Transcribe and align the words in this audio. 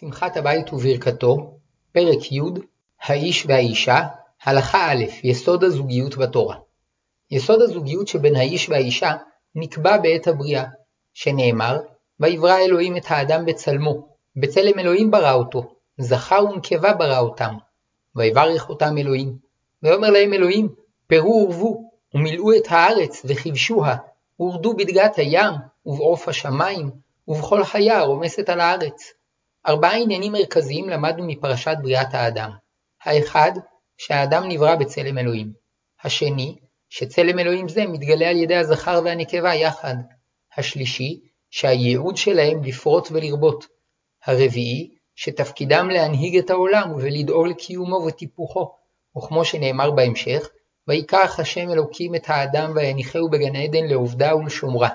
שמחת 0.00 0.36
הבית 0.36 0.72
וברכתו, 0.72 1.58
פרק 1.92 2.32
י' 2.32 2.40
האיש 3.02 3.46
והאישה, 3.46 4.02
הלכה 4.42 4.92
א' 4.92 5.04
יסוד 5.24 5.64
הזוגיות 5.64 6.16
בתורה. 6.16 6.56
יסוד 7.30 7.62
הזוגיות 7.62 8.08
שבין 8.08 8.36
האיש 8.36 8.68
והאישה 8.68 9.12
נקבע 9.54 9.96
בעת 9.96 10.26
הבריאה, 10.26 10.64
שנאמר 11.14 11.78
ויברא 12.20 12.58
אלוהים 12.58 12.96
את 12.96 13.04
האדם 13.08 13.46
בצלמו, 13.46 14.08
בצלם 14.36 14.78
אלוהים 14.78 15.10
ברא 15.10 15.32
אותו, 15.32 15.74
זכר 15.98 16.44
ונקבה 16.44 16.92
ברא 16.92 17.18
אותם, 17.18 17.54
ויברך 18.16 18.68
אותם 18.68 18.98
אלוהים. 18.98 19.36
ויאמר 19.82 20.10
להם 20.10 20.34
אלוהים, 20.34 20.68
פרו 21.06 21.46
ורבו, 21.48 21.90
ומילאו 22.14 22.56
את 22.56 22.66
הארץ 22.68 23.22
וכבשוה, 23.24 23.96
ורדו 24.40 24.76
בדגת 24.76 25.16
הים, 25.16 25.54
ובעוף 25.86 26.28
השמיים, 26.28 26.90
ובכל 27.28 27.64
חיה 27.64 27.98
הרומסת 27.98 28.48
על 28.48 28.60
הארץ. 28.60 29.19
ארבעה 29.66 29.96
עניינים 29.96 30.32
מרכזיים 30.32 30.88
למדנו 30.88 31.26
מפרשת 31.26 31.76
בריאת 31.82 32.14
האדם. 32.14 32.50
האחד, 33.04 33.52
שהאדם 33.98 34.48
נברא 34.48 34.74
בצלם 34.74 35.18
אלוהים. 35.18 35.52
השני, 36.04 36.56
שצלם 36.88 37.38
אלוהים 37.38 37.68
זה 37.68 37.86
מתגלה 37.86 38.28
על 38.28 38.36
ידי 38.36 38.56
הזכר 38.56 39.00
והנקבה 39.04 39.54
יחד. 39.54 39.94
השלישי, 40.56 41.20
שהייעוד 41.50 42.16
שלהם 42.16 42.64
לפרוט 42.64 43.08
ולרבות. 43.10 43.66
הרביעי, 44.24 44.90
שתפקידם 45.14 45.88
להנהיג 45.90 46.36
את 46.36 46.50
העולם 46.50 46.92
ולדאוג 46.94 47.46
לקיומו 47.46 47.96
וטיפוחו, 47.96 48.72
וכמו 49.16 49.44
שנאמר 49.44 49.90
בהמשך, 49.90 50.48
ויקח 50.88 51.40
השם 51.40 51.70
אלוקים 51.70 52.14
את 52.14 52.24
האדם 52.26 52.72
ויניחהו 52.74 53.30
בגן 53.30 53.56
עדן 53.56 53.84
לעובדה 53.84 54.36
ולשומרה. 54.36 54.88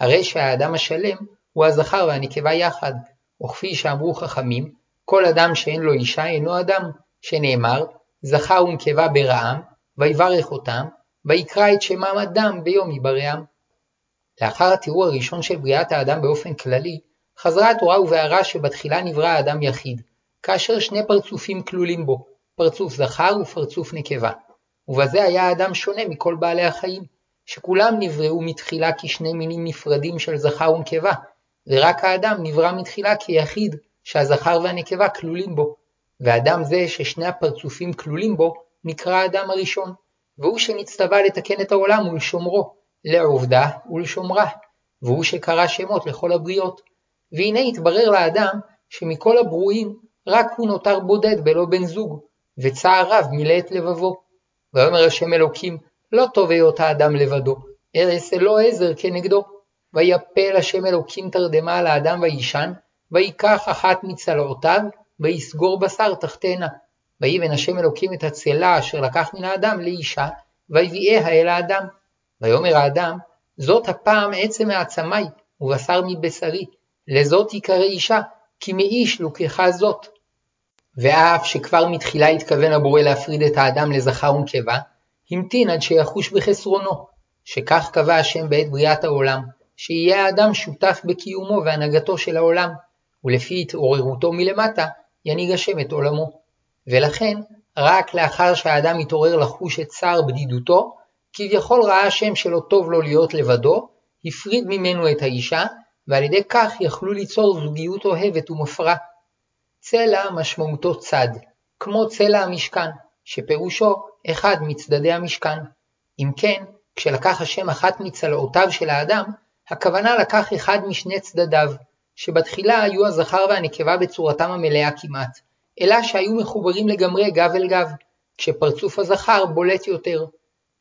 הרי 0.00 0.24
שהאדם 0.24 0.74
השלם 0.74 1.16
הוא 1.52 1.64
הזכר 1.64 2.04
והנקבה 2.08 2.52
יחד, 2.52 2.92
וכפי 3.44 3.74
שאמרו 3.74 4.14
חכמים, 4.14 4.72
כל 5.04 5.24
אדם 5.24 5.54
שאין 5.54 5.82
לו 5.82 5.92
אישה 5.92 6.26
אינו 6.26 6.60
אדם, 6.60 6.90
שנאמר, 7.20 7.84
זכר 8.22 8.64
ונקבה 8.64 9.08
ברעם, 9.08 9.60
ויברך 9.98 10.52
אותם, 10.52 10.86
ויקרא 11.24 11.72
את 11.72 11.82
שמם 11.82 12.16
אדם 12.22 12.64
ביום 12.64 12.90
יברעם. 12.90 13.44
לאחר 14.42 14.72
התיאור 14.72 15.04
הראשון 15.04 15.42
של 15.42 15.56
בריאת 15.56 15.92
האדם 15.92 16.22
באופן 16.22 16.54
כללי, 16.54 17.00
חזרה 17.38 17.70
התורה 17.70 18.00
ובהערה 18.00 18.44
שבתחילה 18.44 19.02
נברא 19.02 19.26
האדם 19.26 19.62
יחיד, 19.62 20.02
כאשר 20.42 20.78
שני 20.78 21.06
פרצופים 21.06 21.62
כלולים 21.62 22.06
בו, 22.06 22.26
פרצוף 22.56 22.94
זכר 22.94 23.36
ופרצוף 23.42 23.94
נקבה. 23.94 24.30
ובזה 24.88 25.22
היה 25.22 25.48
האדם 25.48 25.74
שונה 25.74 26.02
מכל 26.08 26.36
בעלי 26.40 26.62
החיים, 26.62 27.02
שכולם 27.46 27.94
נבראו 27.98 28.42
מתחילה 28.42 28.90
כשני 29.00 29.32
מינים 29.32 29.64
נפרדים 29.64 30.18
של 30.18 30.36
זכר 30.36 30.74
ונקבה, 30.74 31.12
ורק 31.66 32.04
האדם 32.04 32.36
נברא 32.42 32.72
מתחילה 32.72 33.16
כיחיד 33.16 33.76
שהזכר 34.04 34.60
והנקבה 34.64 35.08
כלולים 35.08 35.54
בו, 35.54 35.76
ואדם 36.20 36.64
זה 36.64 36.88
ששני 36.88 37.26
הפרצופים 37.26 37.92
כלולים 37.92 38.36
בו 38.36 38.54
נקרא 38.84 39.14
האדם 39.14 39.50
הראשון, 39.50 39.92
והוא 40.38 40.58
שנצטווה 40.58 41.22
לתקן 41.22 41.60
את 41.60 41.72
העולם 41.72 42.08
ולשומרו, 42.08 42.74
לעובדה 43.04 43.68
ולשומרה, 43.90 44.46
והוא 45.02 45.24
שקרא 45.24 45.66
שמות 45.66 46.06
לכל 46.06 46.32
הבריות. 46.32 46.80
והנה 47.32 47.60
התברר 47.60 48.10
לאדם 48.10 48.60
שמכל 48.88 49.38
הברואים 49.38 49.96
רק 50.26 50.46
הוא 50.56 50.66
נותר 50.66 51.00
בודד 51.00 51.44
בלא 51.44 51.64
בן 51.64 51.84
זוג, 51.84 52.20
וצער 52.58 53.12
רב 53.12 53.26
מילא 53.30 53.58
את 53.58 53.70
לבבו. 53.70 54.22
ויאמר 54.74 55.04
השם 55.04 55.32
אלוקים, 55.32 55.78
לא 56.12 56.26
טוב 56.34 56.50
היות 56.50 56.80
האדם 56.80 57.16
לבדו, 57.16 57.56
ארס 57.96 58.32
אלו 58.32 58.58
עזר 58.58 58.92
כנגדו. 58.96 59.44
ויפל 59.94 60.56
השם 60.56 60.86
אלוקים 60.86 61.30
תרדמה 61.30 61.78
על 61.78 61.86
האדם 61.86 62.22
וישן, 62.22 62.72
ויקח 63.12 63.68
אחת 63.68 64.04
מצלעותיו, 64.04 64.80
ויסגור 65.20 65.78
בשר 65.78 66.14
תחתנה. 66.14 66.68
ויבן 67.20 67.50
השם 67.50 67.78
אלוקים 67.78 68.14
את 68.14 68.24
הצלה 68.24 68.78
אשר 68.78 69.00
לקח 69.00 69.30
מן 69.34 69.44
האדם 69.44 69.80
לאישה, 69.80 70.28
ויביאיה 70.70 71.28
אל 71.28 71.48
האדם. 71.48 71.86
ויאמר 72.40 72.76
האדם, 72.76 73.18
זאת 73.56 73.88
הפעם 73.88 74.30
עצם 74.36 74.68
מעצמי, 74.68 75.24
ובשר 75.60 76.02
מבשרי, 76.06 76.64
לזאת 77.08 77.54
יקרא 77.54 77.82
אישה, 77.82 78.20
כי 78.60 78.72
מאיש 78.72 79.20
לוקחה 79.20 79.70
זאת. 79.70 80.06
ואף 80.96 81.46
שכבר 81.46 81.88
מתחילה 81.88 82.26
התכוון 82.26 82.72
הבורא 82.72 83.00
להפריד 83.00 83.42
את 83.42 83.56
האדם 83.56 83.92
לזכר 83.92 84.34
ונקבה, 84.34 84.78
המתין 85.30 85.70
עד 85.70 85.82
שיחוש 85.82 86.30
בחסרונו, 86.30 87.06
שכך 87.44 87.90
קבע 87.92 88.16
השם 88.16 88.48
בעת 88.48 88.70
בריאת 88.70 89.04
העולם, 89.04 89.42
שיהיה 89.84 90.24
האדם 90.24 90.54
שותף 90.54 91.00
בקיומו 91.04 91.62
והנהגתו 91.64 92.18
של 92.18 92.36
העולם, 92.36 92.70
ולפי 93.24 93.60
התעוררותו 93.60 94.32
מלמטה, 94.32 94.86
ינהיג 95.24 95.50
השם 95.50 95.80
את 95.80 95.92
עולמו. 95.92 96.30
ולכן, 96.86 97.38
רק 97.76 98.14
לאחר 98.14 98.54
שהאדם 98.54 98.98
מתעורר 98.98 99.36
לחוש 99.36 99.80
את 99.80 99.86
צער 99.88 100.22
בדידותו, 100.22 100.96
כביכול 101.32 101.82
ראה 101.82 102.06
השם 102.06 102.34
שלא 102.36 102.60
טוב 102.70 102.90
לו 102.90 103.00
להיות 103.00 103.34
לבדו, 103.34 103.88
הפריד 104.24 104.64
ממנו 104.66 105.10
את 105.10 105.22
האישה, 105.22 105.64
ועל 106.08 106.22
ידי 106.22 106.44
כך 106.48 106.72
יכלו 106.80 107.12
ליצור 107.12 107.60
זוגיות 107.60 108.04
אוהבת 108.04 108.50
ומפרה. 108.50 108.96
צלע 109.80 110.30
משמעותו 110.30 110.98
צד, 110.98 111.28
כמו 111.80 112.08
צלע 112.08 112.40
המשכן, 112.40 112.90
שפירושו 113.24 113.94
אחד 114.30 114.56
מצדדי 114.60 115.12
המשכן. 115.12 115.58
אם 116.18 116.30
כן, 116.36 116.64
כשלקח 116.96 117.40
השם 117.40 117.70
אחת 117.70 118.00
מצלעותיו 118.00 118.72
של 118.72 118.90
האדם, 118.90 119.24
הכוונה 119.70 120.16
לקח 120.16 120.52
אחד 120.54 120.78
משני 120.86 121.20
צדדיו, 121.20 121.72
שבתחילה 122.16 122.82
היו 122.82 123.06
הזכר 123.06 123.46
והנקבה 123.48 123.96
בצורתם 123.96 124.50
המלאה 124.50 124.90
כמעט, 125.00 125.40
אלא 125.80 126.02
שהיו 126.02 126.34
מחוברים 126.34 126.88
לגמרי 126.88 127.30
גב 127.30 127.50
אל 127.54 127.68
גב, 127.68 127.88
כשפרצוף 128.38 128.98
הזכר 128.98 129.46
בולט 129.46 129.86
יותר. 129.86 130.24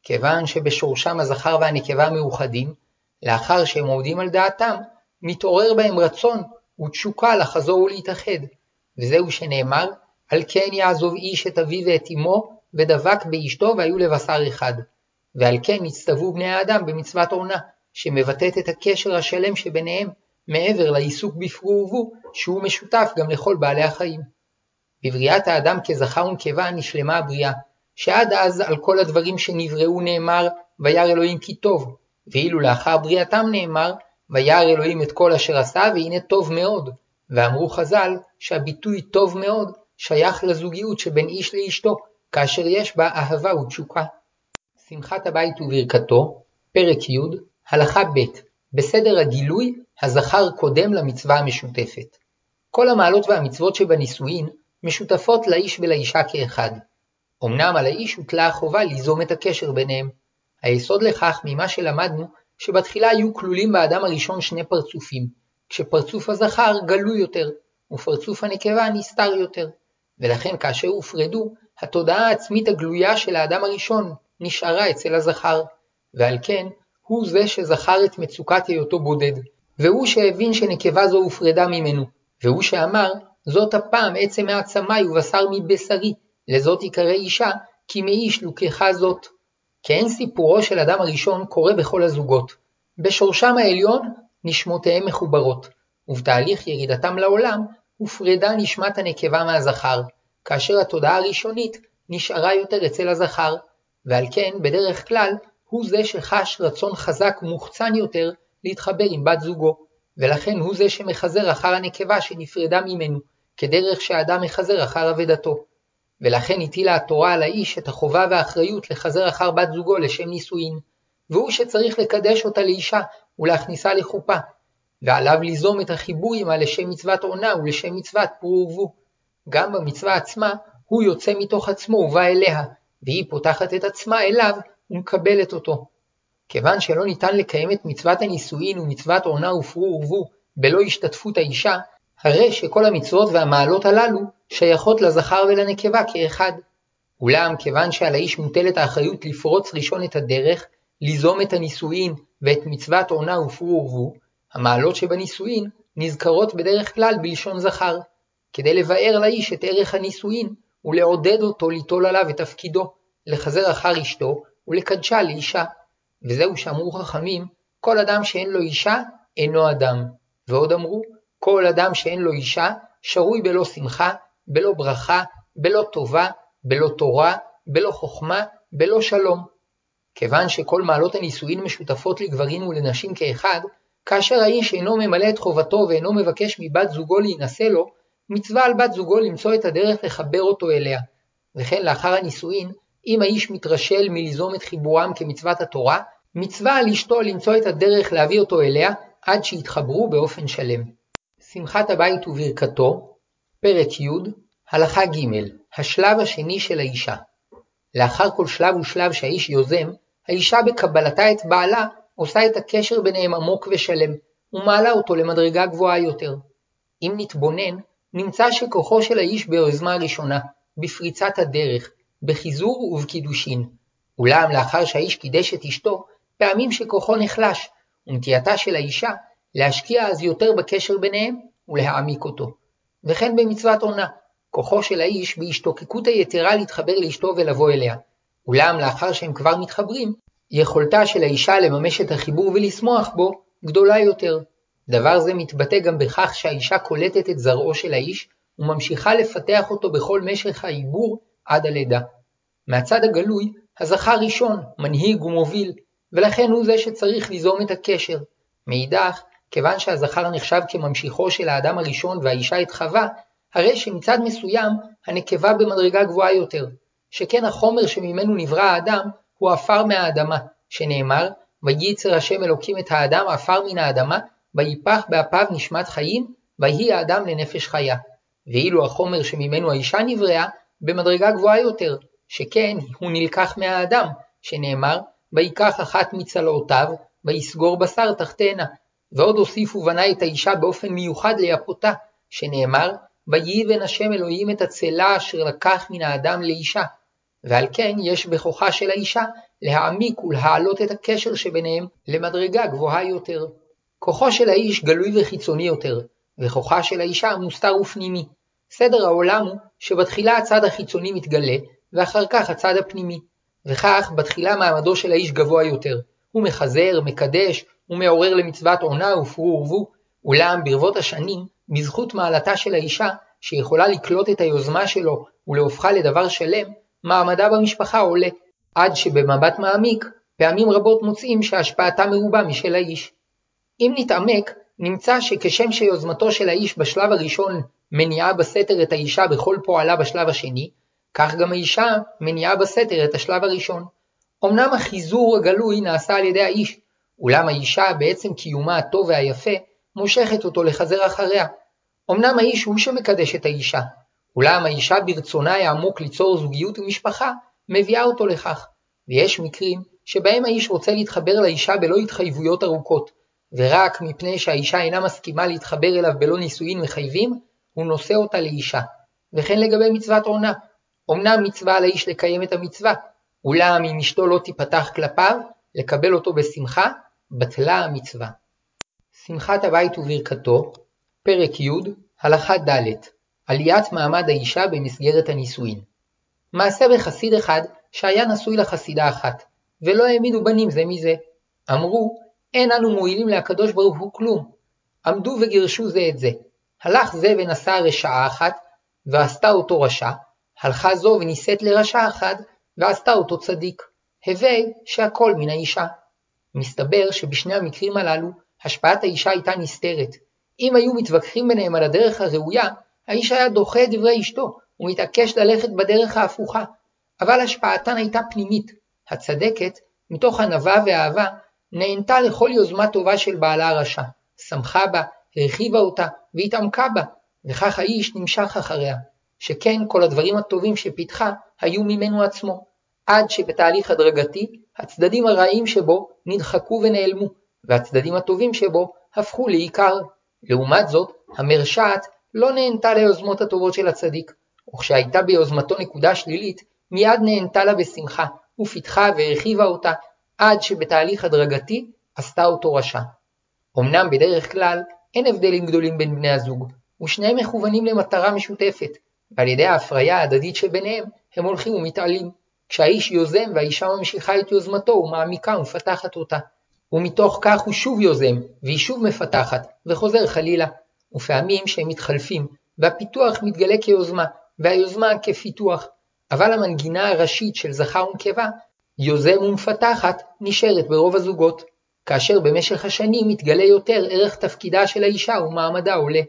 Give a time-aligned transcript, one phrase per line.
[0.03, 2.73] כיוון שבשורשם הזכר והנקבה מאוחדים,
[3.23, 4.75] לאחר שהם עומדים על דעתם,
[5.21, 6.43] מתעורר בהם רצון
[6.79, 8.39] ותשוקה לחזור ולהתאחד,
[8.97, 9.89] וזהו שנאמר,
[10.29, 14.73] על כן יעזוב איש את אביו ואת אמו, ודבק באשתו והיו לבשר אחד.
[15.35, 17.57] ועל כן נצטוו בני האדם במצוות עונה,
[17.93, 20.09] שמבטאת את הקשר השלם שביניהם,
[20.47, 24.21] מעבר לעיסוק בפרו ורבו, שהוא משותף גם לכל בעלי החיים.
[25.03, 27.51] בבריאת האדם כזכר ונקבה נשלמה הבריאה,
[27.95, 30.47] שעד אז על כל הדברים שנבראו נאמר,
[30.79, 31.95] וירא אלוהים כי טוב,
[32.27, 33.93] ואילו לאחר בריאתם נאמר,
[34.29, 36.89] וירא אלוהים את כל אשר עשה, והנה טוב מאוד.
[37.29, 41.97] ואמרו חז"ל, שהביטוי טוב מאוד שייך לזוגיות שבין איש לאשתו,
[42.31, 44.03] כאשר יש בה אהבה ותשוקה.
[44.89, 46.43] שמחת הבית וברכתו,
[46.73, 47.17] פרק י',
[47.71, 48.19] הלכה ב'
[48.73, 52.17] בסדר הגילוי, הזכר קודם למצווה המשותפת.
[52.71, 54.49] כל המעלות והמצוות שבנישואין
[54.83, 56.71] משותפות לאיש ולאישה כאחד.
[57.43, 60.09] אמנם על האיש הוטלה החובה ליזום את הקשר ביניהם.
[60.63, 62.27] היסוד לכך ממה שלמדנו,
[62.57, 65.27] שבתחילה היו כלולים באדם הראשון שני פרצופים,
[65.69, 67.49] כשפרצוף הזכר גלוי יותר,
[67.91, 69.69] ופרצוף הנקבה נסתר יותר.
[70.19, 75.63] ולכן כאשר הופרדו, התודעה העצמית הגלויה של האדם הראשון נשארה אצל הזכר,
[76.13, 76.67] ועל כן
[77.11, 79.31] הוא זה שזכר את מצוקת היותו בודד,
[79.79, 82.05] והוא שהבין שנקבה זו הופרדה ממנו,
[82.43, 83.11] והוא שאמר,
[83.45, 86.13] זאת הפעם עצם מעצמי ובשר מבשרי,
[86.47, 87.49] לזאת יקרא אישה,
[87.87, 89.27] כי מאיש לוקחה זאת.
[89.83, 92.51] כן סיפורו של אדם הראשון קורה בכל הזוגות.
[92.97, 94.13] בשורשם העליון
[94.43, 95.69] נשמותיהם מחוברות,
[96.07, 97.65] ובתהליך ירידתם לעולם
[97.97, 100.01] הופרדה נשמת הנקבה מהזכר,
[100.45, 101.77] כאשר התודעה הראשונית
[102.09, 103.55] נשארה יותר אצל הזכר,
[104.05, 105.33] ועל כן בדרך כלל
[105.71, 108.31] הוא זה שחש רצון חזק ומוחצן יותר
[108.63, 109.77] להתחבר עם בת זוגו,
[110.17, 113.19] ולכן הוא זה שמחזר אחר הנקבה שנפרדה ממנו,
[113.57, 115.63] כדרך שאדם מחזר אחר אבדתו.
[116.21, 120.79] ולכן הטילה התורה על האיש את החובה והאחריות לחזר אחר בת זוגו לשם נישואין,
[121.29, 123.01] והוא שצריך לקדש אותה לאישה
[123.39, 124.37] ולהכניסה לחופה,
[125.01, 128.93] ועליו ליזום את החיבור עמה לשם מצוות עונה ולשם מצוות פרו ורבו.
[129.49, 130.53] גם במצווה עצמה
[130.85, 132.63] הוא יוצא מתוך עצמו ובא אליה,
[133.03, 134.53] והיא פותחת את עצמה אליו
[134.91, 135.85] ומקבלת אותו.
[136.49, 140.25] כיוון שלא ניתן לקיים את מצוות הנישואין ומצוות עונה ופרו ורבו
[140.57, 141.77] בלא השתתפות האישה,
[142.23, 146.51] הרי שכל המצוות והמעלות הללו שייכות לזכר ולנקבה כאחד.
[147.21, 150.65] אולם כיוון שעל האיש מוטלת האחריות לפרוץ ראשון את הדרך,
[151.01, 154.13] ליזום את הנישואין ואת מצוות עונה ופרו ורבו,
[154.53, 157.97] המעלות שבנישואין נזכרות בדרך כלל בלשון זכר,
[158.53, 160.49] כדי לבאר לאיש את ערך הנישואין
[160.85, 162.93] ולעודד אותו ליטול עליו את תפקידו,
[163.27, 165.63] לחזר אחר אשתו ולקדשה לאישה.
[166.23, 167.45] וזהו שאמרו חכמים,
[167.79, 169.01] כל אדם שאין לו אישה,
[169.37, 170.05] אינו אדם.
[170.47, 171.01] ועוד אמרו,
[171.39, 174.13] כל אדם שאין לו אישה, שרוי בלא שמחה,
[174.47, 175.23] בלא ברכה,
[175.55, 176.27] בלא טובה,
[176.63, 177.37] בלא תורה,
[177.67, 179.45] בלא חוכמה, בלא שלום.
[180.15, 183.61] כיוון שכל מעלות הנישואין משותפות לגברים ולנשים כאחד,
[184.05, 187.91] כאשר האיש אינו ממלא את חובתו ואינו מבקש מבת זוגו להינשא לו,
[188.29, 190.99] מצווה על בת זוגו למצוא את הדרך לחבר אותו אליה.
[191.55, 192.71] וכן לאחר הנישואין,
[193.07, 195.99] אם האיש מתרשל מליזום את חיבורם כמצוות התורה,
[196.35, 200.83] מצווה על אשתו למצוא את הדרך להביא אותו אליה עד שיתחברו באופן שלם.
[201.51, 203.15] שמחת הבית וברכתו,
[203.61, 204.07] פרק י',
[204.71, 205.27] הלכה ג',
[205.77, 207.15] השלב השני של האישה.
[207.95, 209.91] לאחר כל שלב ושלב שהאיש יוזם,
[210.27, 214.11] האישה בקבלתה את בעלה עושה את הקשר ביניהם עמוק ושלם,
[214.53, 216.35] ומעלה אותו למדרגה גבוהה יותר.
[217.01, 217.77] אם נתבונן,
[218.13, 220.39] נמצא שכוחו של האיש ביוזמה הראשונה,
[220.77, 221.91] בפריצת הדרך,
[222.23, 223.69] בחיזור ובקידושין.
[224.19, 226.05] אולם לאחר שהאיש קידש את אשתו,
[226.37, 227.69] פעמים שכוחו נחלש,
[228.07, 229.09] ונטייתה של האישה
[229.55, 232.51] להשקיע אז יותר בקשר ביניהם ולהעמיק אותו.
[233.03, 234.07] וכן במצוות עונה,
[234.49, 237.95] כוחו של האיש בהשתוקקות היתרה להתחבר לאשתו ולבוא אליה.
[238.47, 240.13] אולם לאחר שהם כבר מתחברים,
[240.51, 243.31] יכולתה של האישה לממש את החיבור ולשמוח בו
[243.65, 244.39] גדולה יותר.
[244.89, 248.29] דבר זה מתבטא גם בכך שהאישה קולטת את זרעו של האיש
[248.59, 251.99] וממשיכה לפתח אותו בכל משך העיבור עד הלידה.
[252.67, 255.73] מהצד הגלוי, הזכר ראשון, מנהיג ומוביל,
[256.13, 258.17] ולכן הוא זה שצריך ליזום את הקשר.
[258.67, 259.21] מאידך,
[259.51, 263.07] כיוון שהזכר נחשב כממשיכו של האדם הראשון והאישה את חווה,
[263.55, 264.71] הרי שמצד מסוים
[265.07, 266.67] הנקבה במדרגה גבוהה יותר,
[267.09, 270.37] שכן החומר שממנו נברא האדם הוא עפר מהאדמה,
[270.69, 271.29] שנאמר,
[271.63, 274.19] וייצר השם אלוקים את האדם עפר מן האדמה,
[274.55, 277.95] ויפח באפיו נשמת חיים, ויהי האדם לנפש חיה.
[278.47, 280.45] ואילו החומר שממנו האישה נבראה,
[280.81, 281.97] במדרגה גבוהה יותר,
[282.27, 284.07] שכן הוא נלקח מהאדם,
[284.41, 284.99] שנאמר,
[285.33, 286.87] ויקח אחת מצלעותיו,
[287.25, 288.65] ויסגור בשר תחתנה.
[289.11, 291.93] ועוד הוסיף ובנה את האישה באופן מיוחד ליפותה,
[292.29, 292.91] שנאמר,
[293.27, 296.83] ויבן השם אלוהים את הצלה אשר לקח מן האדם לאישה.
[297.43, 299.23] ועל כן יש בכוחה של האישה
[299.61, 303.45] להעמיק ולהעלות את הקשר שביניהם למדרגה גבוהה יותר.
[303.99, 305.99] כוחו של האיש גלוי וחיצוני יותר,
[306.39, 308.25] וכוחה של האישה מוסתר ופנימי.
[308.71, 311.57] סדר העולם הוא שבתחילה הצד החיצוני מתגלה,
[311.93, 313.19] ואחר כך הצד הפנימי.
[313.65, 315.99] וכך בתחילה מעמדו של האיש גבוה יותר.
[316.31, 319.91] הוא מחזר, מקדש, ומעורר למצוות עונה ופרו ורבו,
[320.25, 323.09] אולם ברבות השנים, בזכות מעלתה של האישה,
[323.41, 326.67] שיכולה לקלוט את היוזמה שלו ולהופכה לדבר שלם,
[327.03, 328.27] מעמדה במשפחה עולה,
[328.75, 330.05] עד שבמבט מעמיק,
[330.37, 333.11] פעמים רבות מוצאים שהשפעתה מרובה משל האיש.
[333.79, 339.95] אם נתעמק, נמצא שכשם שיוזמתו של האיש בשלב הראשון מניעה בסתר את האישה בכל פועלה
[339.95, 340.69] בשלב השני,
[341.13, 341.85] כך גם האישה
[342.21, 343.85] מניעה בסתר את השלב הראשון.
[344.45, 346.79] אמנם החיזור הגלוי נעשה על ידי האיש,
[347.19, 349.51] אולם האישה בעצם קיומה הטוב והיפה,
[349.95, 351.47] מושכת אותו לחזר אחריה.
[352.11, 353.81] אמנם האיש הוא שמקדש את האישה,
[354.35, 357.31] אולם האישה ברצונה העמוק ליצור זוגיות ומשפחה,
[357.69, 358.67] מביאה אותו לכך.
[359.07, 363.11] ויש מקרים שבהם האיש רוצה להתחבר לאישה בלא התחייבויות ארוכות,
[363.57, 367.39] ורק מפני שהאישה אינה מסכימה להתחבר אליו בלא נישואין מחייבים,
[367.73, 368.81] הוא נושא אותה לאישה.
[369.33, 370.53] וכן לגבי מצוות עונה.
[371.11, 372.93] אמנם מצווה על האיש לקיים את המצווה,
[373.45, 375.39] אולם אם אשתו לא תיפתח כלפיו,
[375.75, 376.91] לקבל אותו בשמחה,
[377.31, 378.27] בטלה המצווה.
[379.25, 380.73] שמחת הבית וברכתו,
[381.23, 381.69] פרק י',
[382.21, 382.95] הלכה ד'
[383.47, 385.81] עליית מעמד האישה במסגרת הנישואין.
[386.53, 387.61] מעשה בחסיד אחד
[387.91, 389.43] שהיה נשוי לחסידה אחת,
[389.81, 391.15] ולא העמידו בנים זה מזה.
[391.71, 392.19] אמרו,
[392.53, 394.51] אין אנו מועילים להקדוש ברוך הוא כלום.
[395.05, 396.29] עמדו וגירשו זה את זה.
[396.83, 398.57] הלך זה ונשא רשעה אחת,
[399.05, 400.09] ועשתה אותו רשע,
[400.61, 402.35] הלכה זו ונישאת לרשע אחד,
[402.77, 403.81] ועשתה אותו צדיק.
[404.25, 405.85] הווי שהכל מן האישה.
[406.55, 408.29] מסתבר שבשני המקרים הללו,
[408.63, 410.09] השפעת האישה הייתה נסתרת.
[410.59, 412.67] אם היו מתווכחים ביניהם על הדרך הראויה,
[413.07, 416.63] האיש היה דוחה את דברי אשתו, ומתעקש ללכת בדרך ההפוכה,
[417.21, 418.71] אבל השפעתן הייתה פנימית.
[419.09, 421.25] הצדקת, מתוך ענווה ואהבה,
[421.71, 424.01] נענתה לכל יוזמה טובה של בעלה הרשע,
[424.37, 425.01] שמחה בה,
[425.37, 427.01] הרחיבה אותה והתעמקה בה,
[427.45, 428.95] וכך האיש נמשך אחריה,
[429.39, 432.65] שכן כל הדברים הטובים שפיתחה היו ממנו עצמו,
[433.05, 437.27] עד שבתהליך הדרגתי הצדדים הרעים שבו נדחקו ונעלמו,
[437.63, 439.99] והצדדים הטובים שבו הפכו לעיקר.
[440.43, 444.33] לעומת זאת, המרשעת לא נהנתה ליוזמות הטובות של הצדיק,
[444.73, 446.61] וכשהייתה ביוזמתו נקודה שלילית,
[446.91, 448.25] מיד נהנתה לה בשמחה,
[448.59, 449.91] ופיתחה והרחיבה אותה,
[450.37, 452.99] עד שבתהליך הדרגתי עשתה אותו רשע.
[453.79, 454.81] אמנם בדרך כלל
[455.15, 456.71] אין הבדלים גדולים בין בני הזוג,
[457.03, 458.97] ושניהם מכוונים למטרה משותפת,
[459.37, 461.03] ועל ידי ההפריה ההדדית שביניהם
[461.35, 462.29] הם הולכים ומתעלים,
[462.69, 466.37] כשהאיש יוזם והאישה ממשיכה את יוזמתו ומעמיקה ומפתחת אותה.
[466.91, 470.67] ומתוך כך הוא שוב יוזם, והיא שוב מפתחת, וחוזר חלילה.
[471.13, 474.25] ופעמים שהם מתחלפים, והפיתוח מתגלה כיוזמה,
[474.59, 475.87] והיוזמה כפיתוח,
[476.31, 478.47] אבל המנגינה הראשית של זכר ונקבה,
[478.99, 481.63] יוזם ומפתחת, נשארת ברוב הזוגות,
[482.05, 486.21] כאשר במשך השנים מתגלה יותר ערך תפקידה של האישה ומעמדה עולה.